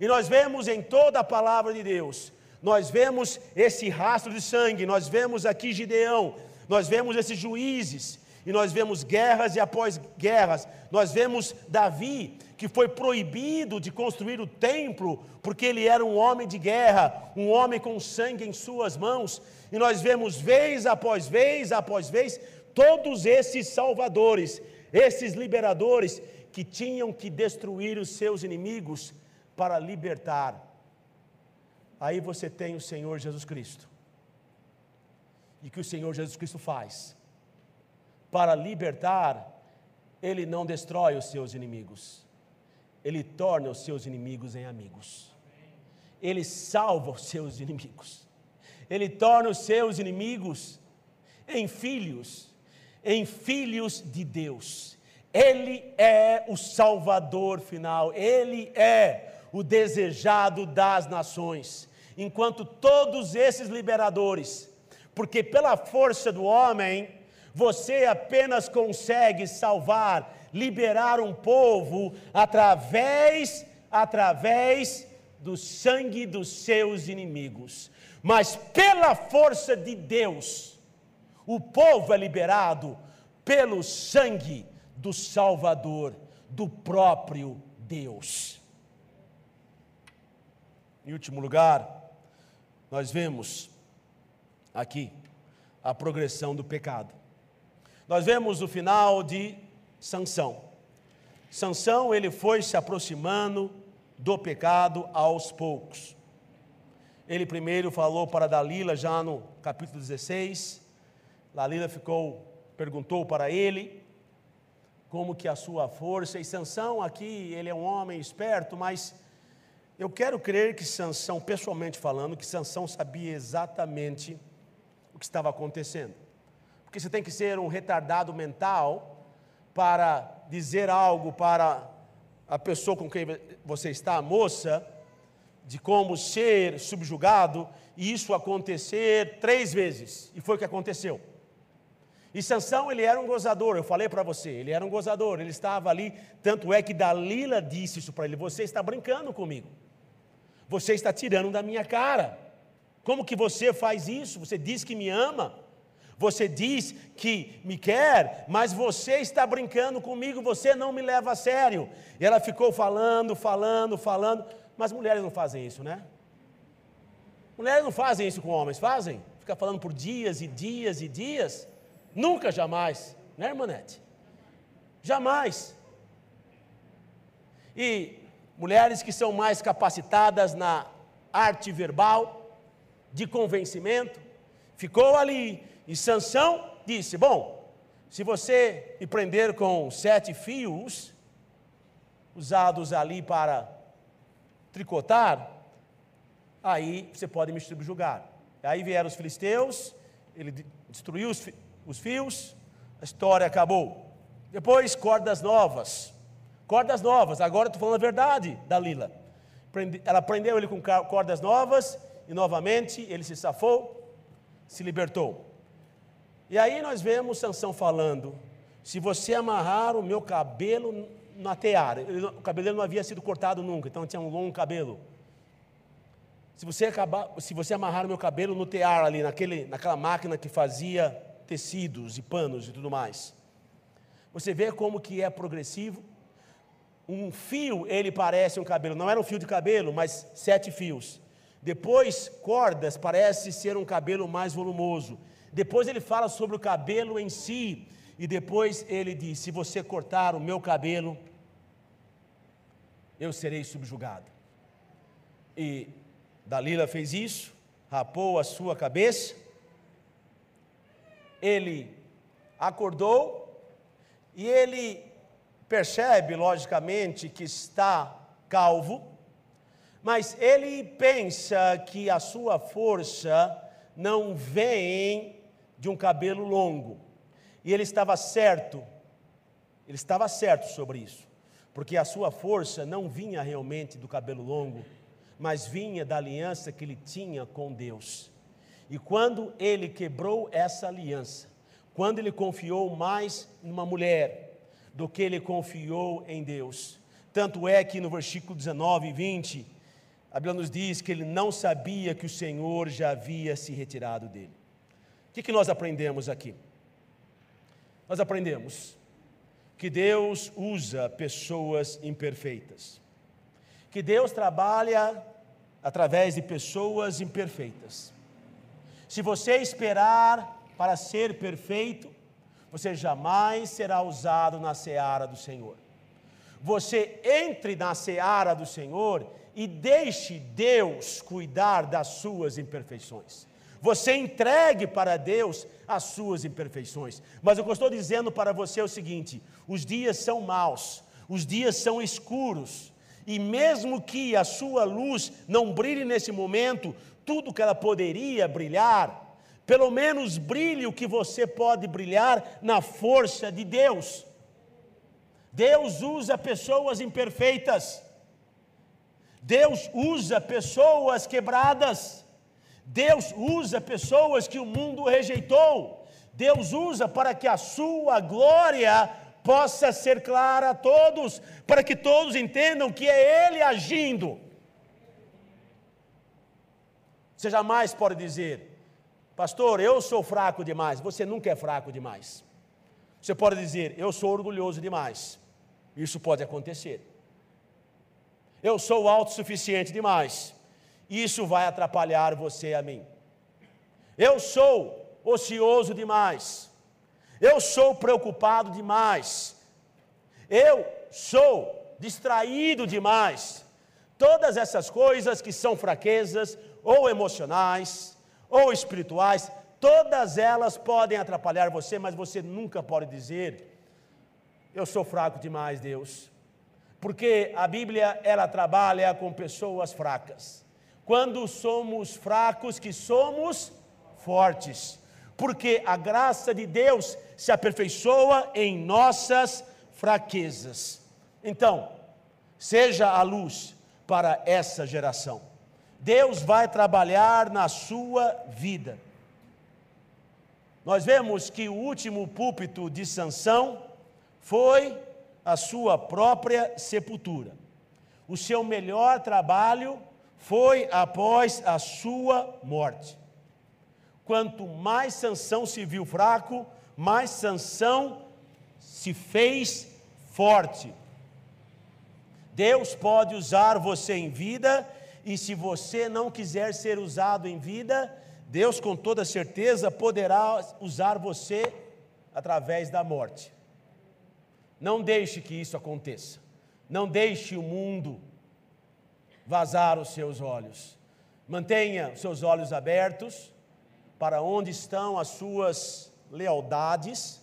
E 0.00 0.06
nós 0.06 0.26
vemos 0.28 0.66
em 0.66 0.82
toda 0.82 1.20
a 1.20 1.24
palavra 1.24 1.72
de 1.72 1.82
Deus, 1.82 2.32
nós 2.60 2.90
vemos 2.90 3.40
esse 3.56 3.88
rastro 3.88 4.32
de 4.32 4.40
sangue, 4.40 4.86
nós 4.86 5.08
vemos 5.08 5.46
aqui 5.46 5.72
Gideão, 5.72 6.36
nós 6.68 6.88
vemos 6.88 7.16
esses 7.16 7.38
juízes, 7.38 8.20
e 8.44 8.52
nós 8.52 8.72
vemos 8.72 9.04
guerras 9.04 9.54
e 9.54 9.60
após 9.60 10.00
guerras, 10.18 10.66
nós 10.90 11.12
vemos 11.12 11.54
Davi, 11.68 12.38
que 12.62 12.68
foi 12.68 12.86
proibido 12.86 13.80
de 13.80 13.90
construir 13.90 14.40
o 14.40 14.46
templo, 14.46 15.24
porque 15.42 15.66
ele 15.66 15.84
era 15.84 16.04
um 16.04 16.16
homem 16.16 16.46
de 16.46 16.58
guerra, 16.58 17.32
um 17.36 17.48
homem 17.50 17.80
com 17.80 17.98
sangue 17.98 18.44
em 18.44 18.52
suas 18.52 18.96
mãos, 18.96 19.42
e 19.72 19.76
nós 19.78 20.00
vemos 20.00 20.36
vez 20.36 20.86
após 20.86 21.26
vez 21.26 21.72
após 21.72 22.08
vez, 22.08 22.40
todos 22.72 23.26
esses 23.26 23.66
salvadores, 23.66 24.62
esses 24.92 25.32
liberadores, 25.32 26.22
que 26.52 26.62
tinham 26.62 27.12
que 27.12 27.28
destruir 27.28 27.98
os 27.98 28.10
seus 28.10 28.44
inimigos 28.44 29.12
para 29.56 29.76
libertar. 29.80 30.54
Aí 31.98 32.20
você 32.20 32.48
tem 32.48 32.76
o 32.76 32.80
Senhor 32.80 33.18
Jesus 33.18 33.44
Cristo. 33.44 33.88
E 35.64 35.68
que 35.68 35.80
o 35.80 35.84
Senhor 35.84 36.14
Jesus 36.14 36.36
Cristo 36.36 36.60
faz? 36.60 37.16
para 38.32 38.54
libertar, 38.54 39.46
ele 40.22 40.46
não 40.46 40.64
destrói 40.64 41.16
os 41.16 41.26
seus 41.26 41.52
inimigos, 41.52 42.24
ele 43.04 43.22
torna 43.22 43.70
os 43.70 43.84
seus 43.84 44.06
inimigos 44.06 44.54
em 44.54 44.64
amigos, 44.64 45.32
ele 46.20 46.44
salva 46.44 47.10
os 47.10 47.26
seus 47.26 47.60
inimigos, 47.60 48.26
ele 48.88 49.08
torna 49.08 49.48
os 49.48 49.58
seus 49.58 49.98
inimigos 49.98 50.80
em 51.48 51.66
filhos, 51.66 52.48
em 53.04 53.24
filhos 53.24 54.02
de 54.04 54.24
Deus. 54.24 54.98
Ele 55.32 55.94
é 55.96 56.44
o 56.46 56.56
Salvador 56.56 57.58
final, 57.60 58.12
Ele 58.12 58.70
é 58.74 59.32
o 59.50 59.62
desejado 59.62 60.66
das 60.66 61.06
nações. 61.06 61.88
Enquanto 62.16 62.64
todos 62.64 63.34
esses 63.34 63.68
liberadores, 63.68 64.70
porque 65.14 65.42
pela 65.42 65.76
força 65.76 66.30
do 66.30 66.44
homem, 66.44 67.08
você 67.54 68.04
apenas 68.04 68.68
consegue 68.68 69.46
salvar, 69.46 70.48
liberar 70.52 71.20
um 71.20 71.34
povo 71.34 72.14
através 72.32 73.66
através 73.92 75.06
do 75.38 75.54
sangue 75.56 76.24
dos 76.24 76.48
seus 76.48 77.08
inimigos. 77.08 77.90
Mas 78.22 78.56
pela 78.56 79.14
força 79.14 79.76
de 79.76 79.94
Deus, 79.94 80.80
o 81.46 81.60
povo 81.60 82.14
é 82.14 82.16
liberado 82.16 82.98
pelo 83.44 83.82
sangue 83.82 84.64
do 84.96 85.12
Salvador, 85.12 86.14
do 86.48 86.68
próprio 86.68 87.60
Deus. 87.78 88.60
Em 91.04 91.12
último 91.12 91.40
lugar, 91.40 92.10
nós 92.90 93.10
vemos 93.10 93.68
aqui 94.72 95.12
a 95.82 95.92
progressão 95.92 96.54
do 96.54 96.62
pecado. 96.62 97.12
Nós 98.12 98.26
vemos 98.26 98.60
o 98.60 98.68
final 98.68 99.22
de 99.22 99.56
Sansão. 99.98 100.64
Sansão, 101.50 102.14
ele 102.14 102.30
foi 102.30 102.60
se 102.60 102.76
aproximando 102.76 103.70
do 104.18 104.36
pecado 104.36 105.08
aos 105.14 105.50
poucos. 105.50 106.14
Ele 107.26 107.46
primeiro 107.46 107.90
falou 107.90 108.26
para 108.26 108.46
Dalila 108.46 108.94
já 108.94 109.22
no 109.22 109.42
capítulo 109.62 109.98
16. 109.98 110.86
Dalila 111.54 111.88
ficou 111.88 112.46
perguntou 112.76 113.24
para 113.24 113.50
ele 113.50 114.04
como 115.08 115.34
que 115.34 115.48
a 115.48 115.56
sua 115.56 115.88
força 115.88 116.38
e 116.38 116.44
Sansão 116.44 117.00
aqui, 117.00 117.54
ele 117.54 117.70
é 117.70 117.74
um 117.74 117.82
homem 117.82 118.20
esperto, 118.20 118.76
mas 118.76 119.14
eu 119.98 120.10
quero 120.10 120.38
crer 120.38 120.76
que 120.76 120.84
Sansão, 120.84 121.40
pessoalmente 121.40 121.98
falando, 121.98 122.36
que 122.36 122.44
Sansão 122.44 122.86
sabia 122.86 123.32
exatamente 123.32 124.38
o 125.14 125.18
que 125.18 125.24
estava 125.24 125.48
acontecendo 125.48 126.21
porque 126.92 127.00
você 127.00 127.08
tem 127.08 127.22
que 127.22 127.30
ser 127.30 127.58
um 127.58 127.68
retardado 127.68 128.34
mental 128.34 129.26
para 129.72 130.44
dizer 130.50 130.90
algo 130.90 131.32
para 131.32 131.90
a 132.46 132.58
pessoa 132.58 132.94
com 132.94 133.08
quem 133.08 133.26
você 133.64 133.88
está, 133.88 134.16
a 134.16 134.20
moça, 134.20 134.86
de 135.66 135.78
como 135.78 136.18
ser 136.18 136.78
subjugado, 136.78 137.66
e 137.96 138.12
isso 138.12 138.34
acontecer 138.34 139.38
três 139.40 139.72
vezes, 139.72 140.30
e 140.34 140.42
foi 140.42 140.56
o 140.56 140.58
que 140.58 140.66
aconteceu. 140.66 141.18
E 142.34 142.42
Sansão, 142.42 142.92
ele 142.92 143.00
era 143.00 143.18
um 143.18 143.26
gozador, 143.26 143.78
eu 143.78 143.84
falei 143.84 144.10
para 144.10 144.22
você, 144.22 144.50
ele 144.50 144.70
era 144.70 144.84
um 144.84 144.90
gozador, 144.90 145.40
ele 145.40 145.48
estava 145.48 145.88
ali, 145.88 146.12
tanto 146.42 146.74
é 146.74 146.82
que 146.82 146.92
Dalila 146.92 147.62
disse 147.62 148.00
isso 148.00 148.12
para 148.12 148.26
ele: 148.26 148.36
Você 148.36 148.64
está 148.64 148.82
brincando 148.82 149.32
comigo, 149.32 149.68
você 150.68 150.92
está 150.92 151.10
tirando 151.10 151.50
da 151.50 151.62
minha 151.62 151.86
cara. 151.86 152.38
Como 153.02 153.24
que 153.24 153.34
você 153.34 153.72
faz 153.72 154.08
isso? 154.08 154.38
Você 154.38 154.58
diz 154.58 154.84
que 154.84 154.94
me 154.94 155.08
ama, 155.08 155.61
você 156.18 156.46
diz 156.46 156.94
que 157.16 157.60
me 157.64 157.76
quer, 157.76 158.44
mas 158.48 158.72
você 158.72 159.18
está 159.18 159.46
brincando 159.46 160.00
comigo, 160.00 160.42
você 160.42 160.74
não 160.74 160.92
me 160.92 161.02
leva 161.02 161.32
a 161.32 161.36
sério. 161.36 161.88
E 162.18 162.24
ela 162.24 162.40
ficou 162.40 162.72
falando, 162.72 163.34
falando, 163.34 163.98
falando. 163.98 164.44
Mas 164.76 164.92
mulheres 164.92 165.22
não 165.22 165.30
fazem 165.30 165.66
isso, 165.66 165.82
né? 165.82 166.02
Mulheres 167.56 167.84
não 167.84 167.92
fazem 167.92 168.26
isso 168.26 168.40
com 168.40 168.48
homens, 168.48 168.78
fazem? 168.78 169.22
Fica 169.40 169.56
falando 169.56 169.80
por 169.80 169.92
dias 169.92 170.40
e 170.40 170.46
dias 170.46 171.00
e 171.00 171.08
dias. 171.08 171.68
Nunca, 172.14 172.52
jamais. 172.52 173.16
Né, 173.36 173.48
irmanete? 173.48 174.00
Jamais. 175.02 175.76
E 177.76 178.18
mulheres 178.56 179.02
que 179.02 179.12
são 179.12 179.32
mais 179.32 179.60
capacitadas 179.60 180.54
na 180.54 180.86
arte 181.32 181.72
verbal, 181.72 182.42
de 183.12 183.26
convencimento, 183.26 184.20
ficou 184.76 185.16
ali 185.16 185.62
e 185.86 185.96
Sansão 185.96 186.70
disse: 186.86 187.16
Bom, 187.16 187.62
se 188.08 188.22
você 188.22 188.96
me 189.00 189.06
prender 189.06 189.54
com 189.54 189.90
sete 189.90 190.34
fios, 190.34 191.14
usados 192.34 192.92
ali 192.92 193.22
para 193.22 193.68
tricotar, 194.72 195.50
aí 196.62 197.10
você 197.12 197.26
pode 197.26 197.52
me 197.52 197.60
subjugar. 197.60 198.26
Aí 198.62 198.82
vieram 198.82 199.08
os 199.08 199.14
filisteus, 199.14 199.94
ele 200.36 200.64
destruiu 200.88 201.30
os, 201.30 201.48
os 201.86 201.98
fios, 201.98 202.56
a 203.00 203.04
história 203.04 203.46
acabou. 203.46 204.06
Depois, 204.50 204.94
cordas 204.94 205.42
novas. 205.42 206.12
Cordas 206.66 207.02
novas, 207.02 207.40
agora 207.40 207.68
estou 207.68 207.80
falando 207.80 207.96
a 207.96 207.98
verdade, 207.98 208.58
Dalila. 208.66 209.10
Ela 210.04 210.22
prendeu 210.22 210.56
ele 210.56 210.68
com 210.68 210.80
cordas 210.80 211.40
novas 211.40 211.98
e 212.28 212.34
novamente 212.34 213.02
ele 213.10 213.24
se 213.24 213.34
safou, 213.34 214.14
se 214.66 214.82
libertou. 214.82 215.51
E 216.52 216.58
aí 216.58 216.82
nós 216.82 217.00
vemos 217.00 217.38
Sansão 217.38 217.72
falando: 217.72 218.38
se 218.84 219.00
você 219.00 219.32
amarrar 219.32 219.96
o 219.96 220.02
meu 220.02 220.20
cabelo 220.20 221.08
na 221.34 221.56
teara, 221.56 222.02
o 222.38 222.42
cabelo 222.42 222.74
não 222.74 222.82
havia 222.82 223.02
sido 223.02 223.22
cortado 223.22 223.62
nunca, 223.62 223.88
então 223.88 224.06
tinha 224.06 224.20
um 224.20 224.28
longo 224.28 224.52
cabelo. 224.52 225.00
Se 226.54 226.66
você, 226.66 226.84
acabar, 226.84 227.30
se 227.38 227.54
você 227.54 227.72
amarrar 227.72 228.04
o 228.04 228.08
meu 228.08 228.18
cabelo 228.18 228.54
no 228.54 228.66
tear 228.66 229.02
ali, 229.02 229.22
naquele, 229.22 229.64
naquela 229.64 229.96
máquina 229.96 230.36
que 230.36 230.46
fazia 230.46 231.08
tecidos 231.46 232.18
e 232.18 232.22
panos 232.22 232.68
e 232.68 232.72
tudo 232.72 232.90
mais, 232.90 233.32
você 234.30 234.52
vê 234.52 234.70
como 234.70 235.00
que 235.00 235.22
é 235.22 235.30
progressivo. 235.30 236.04
um 237.08 237.32
fio, 237.32 237.86
ele 237.86 238.12
parece 238.12 238.60
um 238.60 238.64
cabelo. 238.64 238.94
Não 238.94 239.08
era 239.08 239.18
um 239.18 239.24
fio 239.24 239.38
de 239.38 239.46
cabelo, 239.46 239.90
mas 239.90 240.30
sete 240.34 240.70
fios. 240.70 241.18
Depois, 241.62 242.28
cordas, 242.42 242.98
parece 242.98 243.52
ser 243.52 243.74
um 243.74 243.86
cabelo 243.86 244.28
mais 244.28 244.52
volumoso. 244.52 245.18
Depois 245.52 245.86
ele 245.86 246.00
fala 246.00 246.28
sobre 246.28 246.56
o 246.56 246.58
cabelo 246.58 247.18
em 247.18 247.28
si. 247.28 247.86
E 248.18 248.26
depois 248.26 248.86
ele 248.88 249.14
diz: 249.14 249.38
Se 249.38 249.50
você 249.50 249.82
cortar 249.82 250.34
o 250.34 250.40
meu 250.40 250.60
cabelo, 250.60 251.18
eu 253.20 253.32
serei 253.32 253.62
subjugado. 253.62 254.26
E 255.56 255.88
Dalila 256.46 256.86
fez 256.86 257.12
isso, 257.12 257.54
rapou 257.90 258.38
a 258.38 258.44
sua 258.44 258.74
cabeça. 258.74 259.34
Ele 261.40 261.94
acordou 262.58 263.42
e 264.34 264.46
ele 264.46 265.04
percebe, 265.68 266.34
logicamente, 266.36 267.28
que 267.28 267.44
está 267.44 268.16
calvo, 268.48 269.06
mas 270.02 270.36
ele 270.40 270.84
pensa 270.84 271.78
que 271.86 272.08
a 272.08 272.18
sua 272.18 272.58
força 272.58 273.58
não 273.96 274.34
vem 274.34 275.41
de 275.82 275.88
um 275.88 275.96
cabelo 275.96 276.44
longo. 276.44 277.00
E 277.64 277.74
ele 277.74 277.82
estava 277.82 278.16
certo, 278.16 278.84
ele 279.84 279.96
estava 279.96 280.28
certo 280.28 280.70
sobre 280.70 281.00
isso, 281.00 281.26
porque 281.74 281.96
a 281.96 282.04
sua 282.04 282.30
força 282.30 282.86
não 282.86 283.08
vinha 283.08 283.42
realmente 283.42 283.98
do 283.98 284.06
cabelo 284.06 284.44
longo, 284.44 284.84
mas 285.40 285.66
vinha 285.66 286.04
da 286.04 286.18
aliança 286.18 286.70
que 286.70 286.84
ele 286.84 286.94
tinha 286.94 287.44
com 287.44 287.72
Deus. 287.72 288.30
E 288.88 288.96
quando 288.96 289.52
ele 289.58 289.88
quebrou 289.88 290.48
essa 290.52 290.86
aliança, 290.86 291.48
quando 291.94 292.20
ele 292.20 292.30
confiou 292.30 292.94
mais 292.94 293.48
numa 293.60 293.84
mulher, 293.84 294.52
do 294.94 295.08
que 295.08 295.20
ele 295.20 295.40
confiou 295.40 296.24
em 296.28 296.44
Deus. 296.44 297.00
Tanto 297.32 297.66
é 297.66 297.82
que 297.82 298.00
no 298.00 298.08
versículo 298.08 298.54
19 298.54 299.08
e 299.08 299.12
20, 299.12 299.66
a 300.30 300.38
Bíblia 300.38 300.54
nos 300.54 300.70
diz 300.70 301.00
que 301.00 301.10
ele 301.10 301.24
não 301.24 301.50
sabia 301.50 302.14
que 302.14 302.26
o 302.26 302.28
Senhor 302.28 302.88
já 302.88 303.10
havia 303.10 303.56
se 303.56 303.72
retirado 303.72 304.28
dele. 304.28 304.61
O 305.32 305.34
que, 305.34 305.42
que 305.42 305.50
nós 305.50 305.70
aprendemos 305.70 306.28
aqui? 306.28 306.54
Nós 308.06 308.20
aprendemos 308.20 308.94
que 309.78 309.88
Deus 309.88 310.52
usa 310.54 311.08
pessoas 311.08 311.98
imperfeitas, 312.02 313.00
que 313.90 314.02
Deus 314.02 314.30
trabalha 314.30 315.24
através 315.82 316.34
de 316.34 316.42
pessoas 316.42 317.22
imperfeitas. 317.22 318.12
Se 319.08 319.22
você 319.22 319.56
esperar 319.56 320.62
para 320.76 320.96
ser 320.96 321.38
perfeito, 321.38 322.14
você 322.70 322.94
jamais 322.94 323.70
será 323.70 324.02
usado 324.02 324.60
na 324.60 324.74
seara 324.74 325.24
do 325.24 325.36
Senhor. 325.36 325.76
Você 326.60 327.18
entre 327.24 327.74
na 327.74 327.94
seara 327.94 328.52
do 328.52 328.66
Senhor 328.66 329.26
e 329.54 329.66
deixe 329.66 330.38
Deus 330.38 331.22
cuidar 331.22 331.86
das 331.86 332.08
suas 332.08 332.58
imperfeições. 332.58 333.50
Você 333.82 334.14
entregue 334.14 334.86
para 334.86 335.16
Deus 335.16 335.66
as 335.88 336.04
suas 336.04 336.44
imperfeições. 336.44 337.20
Mas 337.42 337.58
o 337.58 337.64
que 337.64 337.68
eu 337.68 337.72
estou 337.72 337.90
dizendo 337.90 338.30
para 338.30 338.52
você 338.52 338.78
é 338.78 338.84
o 338.84 338.88
seguinte: 338.88 339.42
os 339.66 339.84
dias 339.84 340.18
são 340.18 340.40
maus, 340.40 341.02
os 341.28 341.44
dias 341.44 341.76
são 341.76 342.00
escuros, 342.00 342.92
e 343.26 343.40
mesmo 343.40 344.00
que 344.00 344.36
a 344.36 344.44
sua 344.44 344.84
luz 344.84 345.32
não 345.48 345.72
brilhe 345.74 346.04
nesse 346.04 346.30
momento, 346.30 346.94
tudo 347.26 347.52
que 347.52 347.60
ela 347.60 347.74
poderia 347.74 348.46
brilhar, 348.46 349.36
pelo 349.66 349.90
menos 349.90 350.38
brilhe 350.38 350.86
o 350.86 350.92
que 350.92 351.08
você 351.08 351.44
pode 351.44 351.88
brilhar 351.88 352.60
na 352.62 352.80
força 352.80 353.50
de 353.50 353.64
Deus. 353.64 354.24
Deus 355.52 356.02
usa 356.02 356.38
pessoas 356.38 357.00
imperfeitas. 357.00 358.00
Deus 359.42 359.90
usa 359.92 360.40
pessoas 360.40 361.26
quebradas. 361.26 362.21
Deus 362.84 363.32
usa 363.36 363.80
pessoas 363.80 364.46
que 364.48 364.58
o 364.58 364.66
mundo 364.66 365.04
rejeitou. 365.04 366.06
Deus 366.32 366.72
usa 366.72 367.08
para 367.08 367.34
que 367.34 367.46
a 367.46 367.56
sua 367.56 368.20
glória 368.20 369.10
possa 369.44 369.92
ser 369.92 370.22
clara 370.22 370.70
a 370.70 370.74
todos, 370.74 371.40
para 371.66 371.82
que 371.82 371.96
todos 371.96 372.34
entendam 372.34 372.92
que 372.92 373.08
é 373.08 373.46
Ele 373.46 373.62
agindo. 373.62 374.38
Você 377.36 377.50
jamais 377.50 377.92
pode 377.92 378.14
dizer, 378.14 378.72
Pastor, 379.34 379.80
eu 379.80 380.00
sou 380.00 380.22
fraco 380.22 380.64
demais. 380.64 381.00
Você 381.00 381.24
nunca 381.24 381.50
é 381.50 381.56
fraco 381.56 381.90
demais. 381.90 382.44
Você 383.20 383.34
pode 383.34 383.56
dizer, 383.56 383.94
eu 383.98 384.12
sou 384.12 384.30
orgulhoso 384.30 384.80
demais. 384.80 385.38
Isso 385.96 386.20
pode 386.20 386.42
acontecer. 386.42 387.00
Eu 388.62 388.78
sou 388.78 389.08
autossuficiente 389.08 389.92
demais. 389.92 390.54
Isso 391.12 391.46
vai 391.46 391.66
atrapalhar 391.66 392.34
você 392.34 392.72
a 392.72 392.80
mim. 392.80 393.04
Eu 394.16 394.40
sou 394.40 394.78
ocioso 395.22 395.92
demais. 395.92 396.70
Eu 397.38 397.60
sou 397.60 397.94
preocupado 397.94 398.70
demais. 398.70 399.54
Eu 400.48 400.86
sou 401.10 401.94
distraído 401.98 402.86
demais. 402.86 403.62
Todas 404.16 404.56
essas 404.56 404.88
coisas 404.88 405.42
que 405.42 405.52
são 405.52 405.76
fraquezas 405.76 406.56
ou 406.82 407.10
emocionais, 407.10 408.16
ou 408.48 408.72
espirituais, 408.72 409.52
todas 409.78 410.38
elas 410.38 410.78
podem 410.78 411.18
atrapalhar 411.18 411.68
você, 411.68 411.98
mas 411.98 412.14
você 412.14 412.40
nunca 412.40 412.82
pode 412.82 413.04
dizer: 413.04 413.50
Eu 414.74 414.86
sou 414.86 415.04
fraco 415.04 415.38
demais, 415.38 415.78
Deus. 415.78 416.30
Porque 416.98 417.52
a 417.54 417.68
Bíblia, 417.68 418.18
ela 418.24 418.48
trabalha 418.48 419.12
com 419.14 419.30
pessoas 419.30 419.92
fracas. 419.92 420.62
Quando 421.04 421.46
somos 421.48 422.14
fracos, 422.14 422.78
que 422.78 422.92
somos 422.92 423.72
fortes. 424.18 424.98
Porque 425.36 425.82
a 425.84 425.96
graça 425.96 426.54
de 426.54 426.66
Deus 426.66 427.18
se 427.36 427.50
aperfeiçoa 427.50 428.50
em 428.54 428.78
nossas 428.78 429.64
fraquezas. 429.92 431.00
Então, 431.42 431.88
seja 432.58 433.08
a 433.08 433.22
luz 433.22 433.74
para 434.06 434.40
essa 434.46 434.86
geração. 434.86 435.42
Deus 435.98 436.42
vai 436.42 436.68
trabalhar 436.68 437.50
na 437.50 437.68
sua 437.68 438.36
vida. 438.48 438.98
Nós 440.84 441.04
vemos 441.04 441.48
que 441.48 441.68
o 441.68 441.74
último 441.74 442.26
púlpito 442.26 442.90
de 442.90 443.06
Sansão 443.06 443.82
foi 444.40 444.98
a 445.44 445.56
sua 445.56 445.96
própria 445.96 446.76
sepultura. 446.76 447.52
O 448.28 448.36
seu 448.36 448.64
melhor 448.64 449.20
trabalho 449.20 449.98
foi 450.42 450.88
após 450.90 451.62
a 451.64 451.78
sua 451.78 452.58
morte. 452.64 453.16
Quanto 454.24 454.66
mais 454.66 455.14
Sansão 455.14 455.64
se 455.64 455.84
viu 455.84 456.04
fraco, 456.04 456.66
mais 456.96 457.30
Sansão 457.30 458.22
se 458.80 459.14
fez 459.14 459.86
forte. 460.32 460.92
Deus 462.54 462.92
pode 462.92 463.36
usar 463.36 463.78
você 463.78 464.14
em 464.14 464.30
vida 464.30 464.88
e 465.24 465.38
se 465.38 465.54
você 465.54 466.08
não 466.08 466.28
quiser 466.28 466.74
ser 466.74 466.98
usado 466.98 467.46
em 467.46 467.58
vida, 467.58 468.12
Deus 468.48 468.80
com 468.80 468.96
toda 468.96 469.24
certeza 469.24 469.92
poderá 469.92 470.60
usar 470.80 471.18
você 471.18 471.72
através 472.34 472.90
da 472.90 473.04
morte. 473.04 473.52
Não 474.80 475.00
deixe 475.00 475.40
que 475.40 475.54
isso 475.54 475.76
aconteça. 475.76 476.40
Não 476.90 477.06
deixe 477.06 477.56
o 477.56 477.62
mundo 477.62 478.20
vazar 479.46 479.98
os 479.98 480.08
seus 480.10 480.40
olhos. 480.40 480.98
Mantenha 481.48 482.10
os 482.14 482.20
seus 482.20 482.42
olhos 482.42 482.72
abertos 482.72 483.52
para 484.18 484.40
onde 484.40 484.70
estão 484.70 485.18
as 485.18 485.28
suas 485.28 486.12
lealdades, 486.30 487.42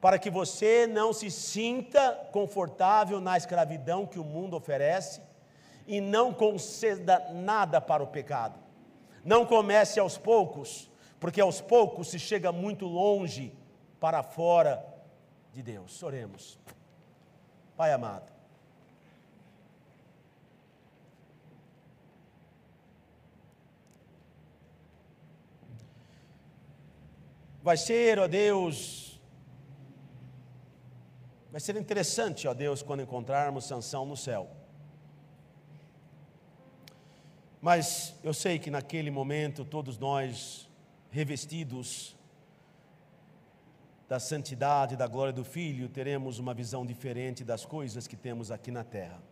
para 0.00 0.18
que 0.18 0.30
você 0.30 0.86
não 0.86 1.12
se 1.12 1.30
sinta 1.30 2.28
confortável 2.32 3.20
na 3.20 3.36
escravidão 3.36 4.06
que 4.06 4.18
o 4.18 4.24
mundo 4.24 4.56
oferece 4.56 5.22
e 5.86 6.00
não 6.00 6.32
conceda 6.32 7.30
nada 7.32 7.80
para 7.80 8.02
o 8.02 8.06
pecado. 8.06 8.58
Não 9.24 9.44
comece 9.44 10.00
aos 10.00 10.16
poucos, 10.16 10.90
porque 11.18 11.40
aos 11.40 11.60
poucos 11.60 12.08
se 12.08 12.18
chega 12.18 12.50
muito 12.50 12.86
longe 12.86 13.52
para 13.98 14.22
fora 14.22 14.84
de 15.52 15.62
Deus. 15.62 16.02
Oremos. 16.02 16.58
Pai 17.76 17.92
amado, 17.92 18.30
vai 27.62 27.76
ser, 27.76 28.18
ó 28.18 28.26
Deus, 28.26 29.20
vai 31.50 31.60
ser 31.60 31.76
interessante, 31.76 32.48
ó 32.48 32.54
Deus, 32.54 32.82
quando 32.82 33.02
encontrarmos 33.02 33.66
Sansão 33.66 34.06
no 34.06 34.16
céu. 34.16 34.50
Mas 37.60 38.14
eu 38.24 38.32
sei 38.32 38.58
que 38.58 38.70
naquele 38.70 39.10
momento 39.10 39.64
todos 39.64 39.98
nós, 39.98 40.68
revestidos 41.10 42.16
da 44.08 44.18
santidade, 44.18 44.96
da 44.96 45.06
glória 45.06 45.32
do 45.32 45.44
Filho, 45.44 45.88
teremos 45.88 46.38
uma 46.38 46.54
visão 46.54 46.86
diferente 46.86 47.44
das 47.44 47.64
coisas 47.64 48.06
que 48.06 48.16
temos 48.16 48.50
aqui 48.50 48.70
na 48.70 48.82
terra. 48.82 49.22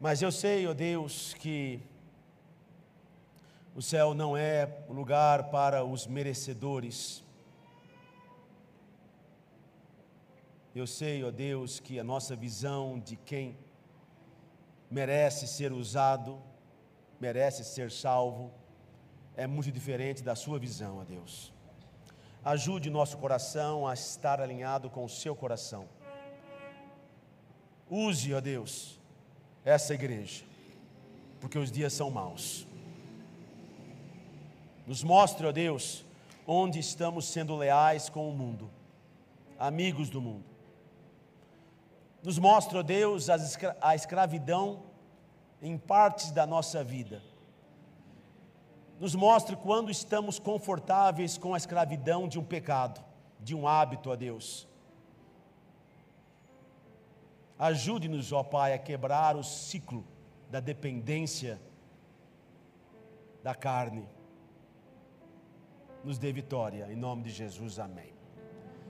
Mas 0.00 0.22
eu 0.22 0.30
sei, 0.30 0.66
ó 0.68 0.72
Deus, 0.72 1.34
que 1.34 1.82
o 3.78 3.82
céu 3.82 4.12
não 4.12 4.36
é 4.36 4.68
lugar 4.88 5.50
para 5.50 5.84
os 5.84 6.04
merecedores. 6.04 7.22
Eu 10.74 10.84
sei, 10.84 11.22
ó 11.22 11.30
Deus, 11.30 11.78
que 11.78 11.96
a 11.96 12.02
nossa 12.02 12.34
visão 12.34 12.98
de 12.98 13.14
quem 13.14 13.56
merece 14.90 15.46
ser 15.46 15.70
usado, 15.72 16.42
merece 17.20 17.62
ser 17.62 17.92
salvo, 17.92 18.50
é 19.36 19.46
muito 19.46 19.70
diferente 19.70 20.24
da 20.24 20.34
sua 20.34 20.58
visão, 20.58 20.98
ó 20.98 21.04
Deus. 21.04 21.52
Ajude 22.44 22.90
nosso 22.90 23.16
coração 23.16 23.86
a 23.86 23.94
estar 23.94 24.40
alinhado 24.40 24.90
com 24.90 25.04
o 25.04 25.08
seu 25.08 25.36
coração. 25.36 25.88
Use, 27.88 28.34
ó 28.34 28.40
Deus, 28.40 28.98
essa 29.64 29.94
igreja, 29.94 30.44
porque 31.38 31.60
os 31.60 31.70
dias 31.70 31.92
são 31.92 32.10
maus. 32.10 32.66
Nos 34.88 35.04
mostre, 35.04 35.46
ó 35.46 35.52
Deus, 35.52 36.02
onde 36.46 36.78
estamos 36.78 37.26
sendo 37.26 37.54
leais 37.54 38.08
com 38.08 38.26
o 38.26 38.32
mundo, 38.32 38.70
amigos 39.58 40.08
do 40.08 40.18
mundo. 40.18 40.46
Nos 42.22 42.38
mostre, 42.38 42.78
ó 42.78 42.82
Deus, 42.82 43.26
a 43.82 43.94
escravidão 43.94 44.84
em 45.60 45.76
partes 45.76 46.30
da 46.30 46.46
nossa 46.46 46.82
vida. 46.82 47.22
Nos 48.98 49.14
mostre 49.14 49.56
quando 49.56 49.90
estamos 49.90 50.38
confortáveis 50.38 51.36
com 51.36 51.52
a 51.52 51.58
escravidão 51.58 52.26
de 52.26 52.38
um 52.38 52.44
pecado, 52.44 53.04
de 53.38 53.54
um 53.54 53.68
hábito, 53.68 54.08
ó 54.08 54.16
Deus. 54.16 54.66
Ajude-nos, 57.58 58.32
ó 58.32 58.42
Pai, 58.42 58.72
a 58.72 58.78
quebrar 58.78 59.36
o 59.36 59.44
ciclo 59.44 60.02
da 60.50 60.60
dependência 60.60 61.60
da 63.42 63.54
carne 63.54 64.08
nos 66.04 66.18
dê 66.18 66.32
vitória. 66.32 66.90
Em 66.90 66.96
nome 66.96 67.22
de 67.22 67.30
Jesus, 67.30 67.78
amém. 67.78 68.17